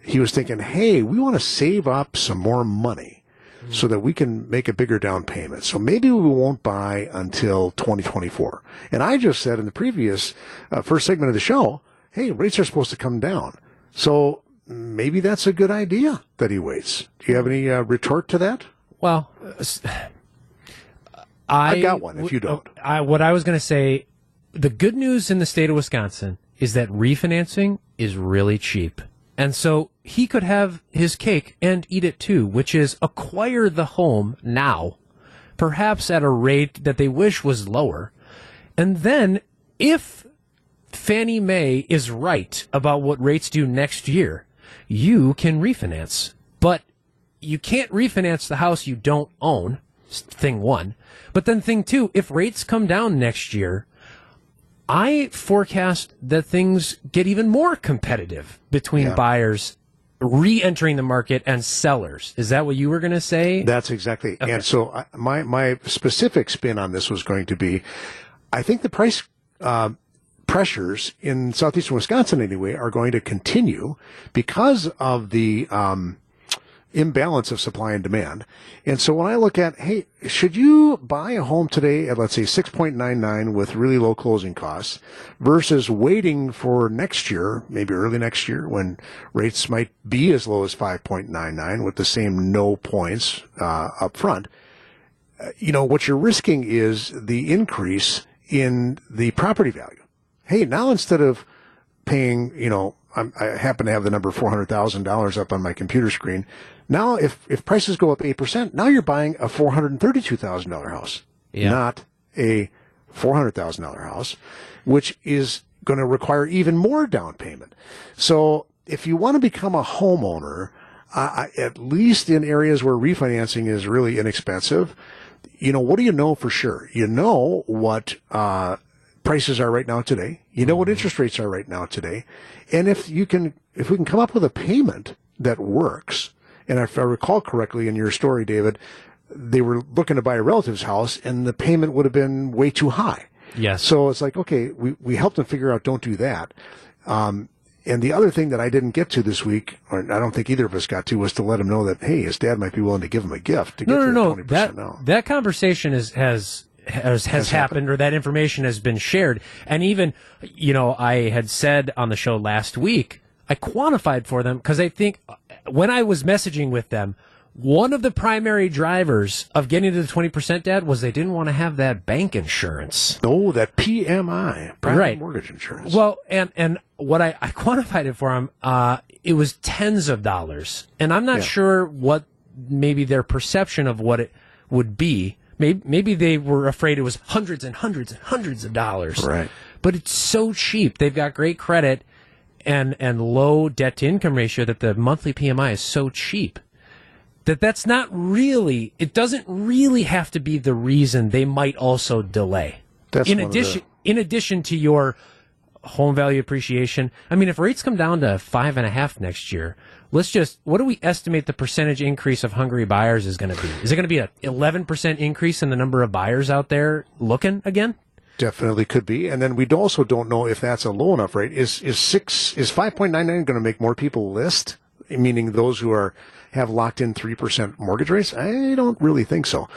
he 0.01 0.19
was 0.19 0.31
thinking, 0.31 0.59
hey, 0.59 1.03
we 1.03 1.19
want 1.19 1.35
to 1.35 1.41
save 1.41 1.85
up 1.85 2.15
some 2.15 2.37
more 2.37 2.63
money 2.63 3.23
so 3.71 3.89
that 3.89 3.99
we 3.99 4.13
can 4.13 4.49
make 4.49 4.69
a 4.69 4.73
bigger 4.73 4.99
down 4.99 5.23
payment. 5.25 5.65
So 5.65 5.77
maybe 5.77 6.09
we 6.09 6.29
won't 6.29 6.63
buy 6.63 7.09
until 7.11 7.71
2024. 7.71 8.63
And 8.91 9.03
I 9.03 9.17
just 9.17 9.41
said 9.41 9.59
in 9.59 9.65
the 9.65 9.71
previous 9.71 10.33
uh, 10.71 10.81
first 10.81 11.05
segment 11.05 11.29
of 11.29 11.33
the 11.33 11.41
show, 11.41 11.81
hey, 12.19 12.31
rates 12.31 12.59
are 12.59 12.65
supposed 12.65 12.89
to 12.89 12.97
come 12.97 13.19
down. 13.19 13.55
So 13.91 14.43
maybe 14.67 15.21
that's 15.21 15.47
a 15.47 15.53
good 15.53 15.71
idea 15.71 16.21
that 16.37 16.51
he 16.51 16.59
waits. 16.59 17.07
Do 17.19 17.31
you 17.31 17.37
have 17.37 17.47
any 17.47 17.69
uh, 17.69 17.81
retort 17.81 18.27
to 18.29 18.37
that? 18.39 18.65
Well, 18.99 19.31
I, 21.47 21.71
I 21.71 21.81
got 21.81 22.01
one, 22.01 22.19
if 22.19 22.33
you 22.33 22.41
don't. 22.41 22.67
I, 22.83 22.99
what 23.01 23.21
I 23.21 23.31
was 23.31 23.43
going 23.43 23.55
to 23.55 23.65
say, 23.65 24.05
the 24.51 24.69
good 24.69 24.95
news 24.95 25.31
in 25.31 25.39
the 25.39 25.45
state 25.45 25.69
of 25.69 25.77
Wisconsin 25.77 26.37
is 26.57 26.73
that 26.73 26.89
refinancing 26.89 27.79
is 27.97 28.17
really 28.17 28.57
cheap. 28.57 29.01
And 29.37 29.55
so 29.55 29.89
he 30.03 30.27
could 30.27 30.43
have 30.43 30.83
his 30.91 31.15
cake 31.15 31.55
and 31.61 31.87
eat 31.87 32.03
it 32.03 32.19
too, 32.19 32.45
which 32.45 32.75
is 32.75 32.97
acquire 33.01 33.69
the 33.69 33.85
home 33.85 34.35
now, 34.43 34.97
perhaps 35.55 36.11
at 36.11 36.23
a 36.23 36.29
rate 36.29 36.83
that 36.83 36.97
they 36.97 37.07
wish 37.07 37.45
was 37.45 37.69
lower. 37.69 38.11
And 38.75 38.97
then 38.97 39.39
if 39.77 40.25
Fannie 40.99 41.39
Mae 41.39 41.85
is 41.89 42.11
right 42.11 42.67
about 42.73 43.01
what 43.01 43.23
rates 43.23 43.49
do 43.49 43.65
next 43.65 44.07
year, 44.07 44.45
you 44.87 45.33
can 45.33 45.61
refinance. 45.61 46.33
But 46.59 46.81
you 47.39 47.57
can't 47.57 47.89
refinance 47.89 48.47
the 48.47 48.57
house 48.57 48.85
you 48.85 48.95
don't 48.95 49.29
own, 49.41 49.79
thing 50.09 50.61
one. 50.61 50.95
But 51.33 51.45
then 51.45 51.61
thing 51.61 51.83
two, 51.83 52.11
if 52.13 52.29
rates 52.29 52.63
come 52.63 52.85
down 52.85 53.17
next 53.17 53.53
year, 53.53 53.85
I 54.87 55.29
forecast 55.31 56.13
that 56.21 56.43
things 56.43 56.97
get 57.11 57.25
even 57.27 57.47
more 57.47 57.75
competitive 57.75 58.59
between 58.69 59.07
Yeah. 59.07 59.15
buyers 59.15 59.77
re-entering 60.19 60.97
the 60.97 61.01
market 61.01 61.41
and 61.45 61.63
sellers. 61.63 62.33
Is 62.35 62.49
that 62.49 62.65
what 62.65 62.75
you 62.75 62.89
were 62.89 62.99
going 62.99 63.13
to 63.13 63.21
say? 63.21 63.63
That's 63.63 63.89
exactly. 63.89 64.35
And 64.41 64.63
so 64.65 64.91
I, 64.91 65.05
my 65.15 65.43
my 65.43 65.79
specific 65.85 66.49
spin 66.49 66.77
on 66.77 66.91
this 66.91 67.09
was 67.09 67.23
going 67.23 67.45
to 67.45 67.55
be, 67.55 67.83
I 68.51 68.61
think 68.63 68.81
the 68.81 68.89
price 68.89 69.23
uh, 69.61 69.91
pressures 70.49 71.13
in 71.21 71.53
southeastern 71.53 71.93
Wisconsin 71.93 72.41
anyway 72.41 72.73
are 72.73 72.89
going 72.89 73.11
to 73.11 73.21
continue 73.21 73.95
because 74.33 74.87
of 74.99 75.29
the 75.29 75.67
um, 75.69 76.17
imbalance 76.91 77.51
of 77.51 77.61
supply 77.61 77.93
and 77.93 78.01
demand. 78.01 78.47
And 78.83 78.99
so 78.99 79.13
when 79.13 79.27
I 79.31 79.35
look 79.35 79.59
at, 79.59 79.77
hey, 79.77 80.07
should 80.25 80.55
you 80.55 80.97
buy 81.03 81.33
a 81.33 81.43
home 81.43 81.67
today 81.69 82.09
at 82.09 82.17
let's 82.17 82.33
say 82.33 82.41
6.99 82.41 83.53
with 83.53 83.75
really 83.75 83.99
low 83.99 84.15
closing 84.15 84.55
costs 84.55 84.97
versus 85.39 85.87
waiting 85.87 86.51
for 86.51 86.89
next 86.89 87.29
year, 87.29 87.63
maybe 87.69 87.93
early 87.93 88.17
next 88.17 88.47
year 88.47 88.67
when 88.67 88.97
rates 89.33 89.69
might 89.69 89.91
be 90.07 90.31
as 90.31 90.47
low 90.47 90.63
as 90.63 90.73
5.99 90.73 91.85
with 91.85 91.95
the 91.95 92.05
same 92.05 92.51
no 92.51 92.75
points 92.75 93.43
uh, 93.61 93.89
up 94.01 94.17
front? 94.17 94.47
Uh, 95.39 95.49
You 95.59 95.71
know, 95.73 95.83
what 95.83 96.07
you're 96.07 96.17
risking 96.17 96.63
is 96.63 97.11
the 97.13 97.53
increase 97.53 98.25
in 98.49 98.97
the 99.07 99.29
property 99.31 99.69
value. 99.69 100.01
Hey, 100.49 100.65
now 100.65 100.89
instead 100.89 101.21
of 101.21 101.45
paying, 102.05 102.51
you 102.57 102.69
know, 102.69 102.95
I'm, 103.15 103.31
I 103.39 103.45
happen 103.45 103.85
to 103.85 103.91
have 103.91 104.03
the 104.03 104.09
number 104.09 104.31
four 104.31 104.49
hundred 104.49 104.67
thousand 104.67 105.03
dollars 105.03 105.37
up 105.37 105.53
on 105.53 105.61
my 105.61 105.73
computer 105.73 106.09
screen. 106.09 106.45
Now, 106.89 107.15
if 107.15 107.45
if 107.49 107.63
prices 107.65 107.97
go 107.97 108.11
up 108.11 108.23
eight 108.25 108.37
percent, 108.37 108.73
now 108.73 108.87
you're 108.87 109.01
buying 109.01 109.35
a 109.39 109.47
four 109.47 109.73
hundred 109.73 109.99
thirty-two 109.99 110.37
thousand 110.37 110.71
dollar 110.71 110.89
house, 110.89 111.23
Yeah. 111.53 111.69
not 111.69 112.03
a 112.37 112.69
four 113.11 113.35
hundred 113.35 113.53
thousand 113.55 113.83
dollar 113.83 114.01
house, 114.01 114.35
which 114.85 115.17
is 115.23 115.61
going 115.85 115.99
to 115.99 116.05
require 116.05 116.45
even 116.45 116.77
more 116.77 117.07
down 117.07 117.33
payment. 117.35 117.73
So, 118.17 118.65
if 118.85 119.05
you 119.07 119.15
want 119.17 119.35
to 119.35 119.39
become 119.39 119.75
a 119.75 119.83
homeowner, 119.83 120.69
uh, 121.15 121.45
at 121.57 121.77
least 121.77 122.29
in 122.29 122.43
areas 122.43 122.83
where 122.83 122.95
refinancing 122.95 123.67
is 123.67 123.87
really 123.87 124.19
inexpensive, 124.19 124.95
you 125.57 125.71
know, 125.71 125.79
what 125.79 125.97
do 125.97 126.03
you 126.03 126.11
know 126.11 126.35
for 126.35 126.49
sure? 126.49 126.89
You 126.93 127.07
know 127.07 127.63
what 127.67 128.15
uh, 128.31 128.77
prices 129.23 129.59
are 129.59 129.71
right 129.71 129.87
now 129.87 130.01
today. 130.01 130.41
You 130.51 130.65
know 130.65 130.75
what 130.75 130.89
interest 130.89 131.19
rates 131.19 131.39
are 131.39 131.49
right 131.49 131.67
now 131.67 131.85
today. 131.85 132.25
And 132.71 132.87
if 132.87 133.09
you 133.09 133.25
can, 133.25 133.53
if 133.75 133.89
we 133.89 133.95
can 133.95 134.05
come 134.05 134.19
up 134.19 134.33
with 134.33 134.43
a 134.43 134.49
payment 134.49 135.15
that 135.39 135.59
works, 135.59 136.31
and 136.67 136.79
if 136.79 136.97
I 136.97 137.01
recall 137.01 137.41
correctly 137.41 137.87
in 137.87 137.95
your 137.95 138.11
story, 138.11 138.45
David, 138.45 138.77
they 139.29 139.61
were 139.61 139.81
looking 139.95 140.15
to 140.15 140.21
buy 140.21 140.35
a 140.35 140.41
relative's 140.41 140.83
house 140.83 141.17
and 141.23 141.45
the 141.45 141.53
payment 141.53 141.93
would 141.93 142.05
have 142.05 142.13
been 142.13 142.51
way 142.51 142.69
too 142.69 142.89
high. 142.89 143.27
Yes. 143.55 143.81
So 143.81 144.09
it's 144.09 144.21
like, 144.21 144.37
okay, 144.37 144.69
we, 144.69 144.95
we 145.01 145.15
helped 145.15 145.35
them 145.37 145.45
figure 145.45 145.71
out 145.71 145.83
don't 145.83 146.01
do 146.01 146.15
that. 146.17 146.53
Um, 147.05 147.49
and 147.85 148.01
the 148.01 148.13
other 148.13 148.29
thing 148.29 148.49
that 148.49 148.59
I 148.59 148.69
didn't 148.69 148.91
get 148.91 149.09
to 149.11 149.23
this 149.23 149.43
week, 149.43 149.79
or 149.89 149.99
I 149.99 150.19
don't 150.19 150.31
think 150.35 150.49
either 150.49 150.65
of 150.65 150.75
us 150.75 150.85
got 150.85 151.05
to, 151.07 151.17
was 151.17 151.33
to 151.33 151.43
let 151.43 151.59
him 151.59 151.67
know 151.67 151.83
that, 151.85 151.99
hey, 152.01 152.21
his 152.21 152.37
dad 152.37 152.59
might 152.59 152.73
be 152.73 152.81
willing 152.81 153.01
to 153.01 153.07
give 153.07 153.23
him 153.23 153.31
a 153.31 153.39
gift 153.39 153.79
to 153.79 153.85
get 153.85 153.93
no, 153.93 154.05
to 154.05 154.11
no, 154.11 154.33
no. 154.35 154.43
20% 154.43 154.47
That 154.47 154.75
now. 154.75 154.99
that 155.03 155.25
conversation 155.25 155.93
is 155.93 156.11
has 156.11 156.65
has, 156.89 157.27
has, 157.27 157.51
happened, 157.51 157.89
or 157.89 157.97
that 157.97 158.13
information 158.13 158.63
has 158.65 158.79
been 158.79 158.97
shared. 158.97 159.41
And 159.65 159.83
even, 159.83 160.13
you 160.41 160.73
know, 160.73 160.95
I 160.97 161.29
had 161.29 161.49
said 161.49 161.91
on 161.97 162.09
the 162.09 162.15
show 162.15 162.37
last 162.37 162.77
week, 162.77 163.21
I 163.47 163.55
quantified 163.55 164.25
for 164.27 164.43
them 164.43 164.57
because 164.57 164.79
I 164.79 164.89
think 164.89 165.21
when 165.67 165.89
I 165.89 166.03
was 166.03 166.23
messaging 166.23 166.69
with 166.69 166.89
them, 166.89 167.15
one 167.53 167.91
of 167.93 168.03
the 168.03 168.11
primary 168.11 168.69
drivers 168.69 169.49
of 169.55 169.67
getting 169.67 169.91
to 169.91 170.01
the 170.01 170.07
20% 170.07 170.63
dad 170.63 170.85
was 170.85 171.01
they 171.01 171.11
didn't 171.11 171.33
want 171.33 171.47
to 171.47 171.53
have 171.53 171.75
that 171.77 172.05
bank 172.05 172.35
insurance. 172.35 173.19
Oh, 173.23 173.51
that 173.51 173.75
PMI, 173.75 174.79
private 174.79 174.99
Right. 174.99 175.19
mortgage 175.19 175.49
insurance. 175.49 175.93
Well, 175.93 176.17
and 176.29 176.51
and 176.55 176.77
what 176.97 177.21
I, 177.21 177.35
I 177.41 177.49
quantified 177.49 178.05
it 178.05 178.13
for 178.15 178.33
them, 178.33 178.49
uh, 178.61 178.97
it 179.23 179.33
was 179.33 179.53
tens 179.53 180.09
of 180.09 180.21
dollars, 180.21 180.87
and 180.99 181.11
I'm 181.13 181.25
not 181.25 181.37
Yeah. 181.37 181.43
sure 181.43 181.85
what 181.85 182.23
maybe 182.69 183.03
their 183.03 183.23
perception 183.23 183.87
of 183.87 183.99
what 183.99 184.19
it 184.19 184.31
would 184.69 184.95
be. 184.95 185.37
Maybe 185.59 185.81
maybe 185.85 186.15
they 186.15 186.37
were 186.37 186.67
afraid 186.67 186.97
it 186.97 187.01
was 187.03 187.17
hundreds 187.27 187.63
and 187.63 187.75
hundreds 187.75 188.11
and 188.13 188.21
hundreds 188.21 188.65
of 188.65 188.73
dollars. 188.73 189.23
Right. 189.23 189.51
But 189.81 189.93
it's 189.95 190.11
so 190.13 190.53
cheap. 190.53 190.97
They've 190.97 191.13
got 191.13 191.33
great 191.33 191.59
credit 191.59 192.03
and 192.65 192.95
and 192.99 193.21
low 193.21 193.69
debt 193.69 193.97
to 193.97 194.07
income 194.07 194.35
ratio 194.35 194.65
that 194.65 194.79
the 194.79 194.93
monthly 194.95 195.33
PMI 195.33 195.73
is 195.73 195.81
so 195.81 196.09
cheap 196.09 196.59
that 197.45 197.59
that's 197.61 197.85
not 197.87 198.07
really 198.11 198.93
it 198.99 199.13
doesn't 199.13 199.43
really 199.47 200.03
have 200.03 200.29
to 200.29 200.39
be 200.39 200.57
the 200.57 200.73
reason 200.73 201.29
they 201.29 201.45
might 201.45 201.75
also 201.77 202.21
delay 202.21 202.81
That's 203.11 203.29
in 203.29 203.39
addition 203.39 203.81
the- 204.03 204.11
in 204.11 204.17
addition 204.17 204.61
to 204.63 204.77
your 204.77 205.15
home 205.83 206.13
value 206.13 206.39
appreciation 206.39 207.09
i 207.31 207.35
mean 207.35 207.47
if 207.49 207.57
rates 207.57 207.81
come 207.81 207.95
down 207.95 208.19
to 208.19 208.37
five 208.37 208.77
and 208.77 208.85
a 208.85 208.89
half 208.89 209.19
next 209.19 209.51
year 209.51 209.75
let's 210.11 210.31
just 210.31 210.59
what 210.63 210.77
do 210.77 210.85
we 210.85 210.99
estimate 211.01 211.45
the 211.45 211.53
percentage 211.53 212.01
increase 212.01 212.43
of 212.43 212.53
hungry 212.53 212.85
buyers 212.85 213.25
is 213.25 213.37
going 213.37 213.55
to 213.55 213.61
be 213.61 213.69
is 213.83 213.91
it 213.91 213.95
going 213.95 214.03
to 214.03 214.07
be 214.07 214.17
a 214.17 214.29
11% 214.43 215.17
increase 215.17 215.61
in 215.61 215.69
the 215.69 215.75
number 215.75 216.01
of 216.03 216.11
buyers 216.11 216.49
out 216.49 216.69
there 216.69 217.05
looking 217.19 217.61
again 217.65 217.95
Definitely 218.39 218.85
could 218.85 219.05
be, 219.05 219.27
and 219.27 219.41
then 219.41 219.57
we 219.57 219.67
also 219.67 220.05
don't 220.05 220.29
know 220.29 220.47
if 220.47 220.61
that's 220.61 220.85
a 220.85 220.91
low 220.91 221.13
enough 221.13 221.35
rate. 221.35 221.51
Is 221.51 221.81
is 221.81 221.99
six 221.99 222.55
is 222.55 222.71
five 222.71 222.95
point 222.95 223.11
nine 223.11 223.27
nine 223.27 223.43
going 223.43 223.59
to 223.59 223.61
make 223.61 223.81
more 223.81 223.93
people 223.93 224.31
list? 224.31 224.77
Meaning 225.09 225.51
those 225.51 225.81
who 225.81 225.91
are 225.91 226.13
have 226.51 226.69
locked 226.69 227.01
in 227.01 227.13
three 227.13 227.35
percent 227.35 227.79
mortgage 227.79 228.09
rates? 228.09 228.33
I 228.33 228.75
don't 228.75 228.99
really 229.01 229.23
think 229.23 229.45
so. 229.45 229.67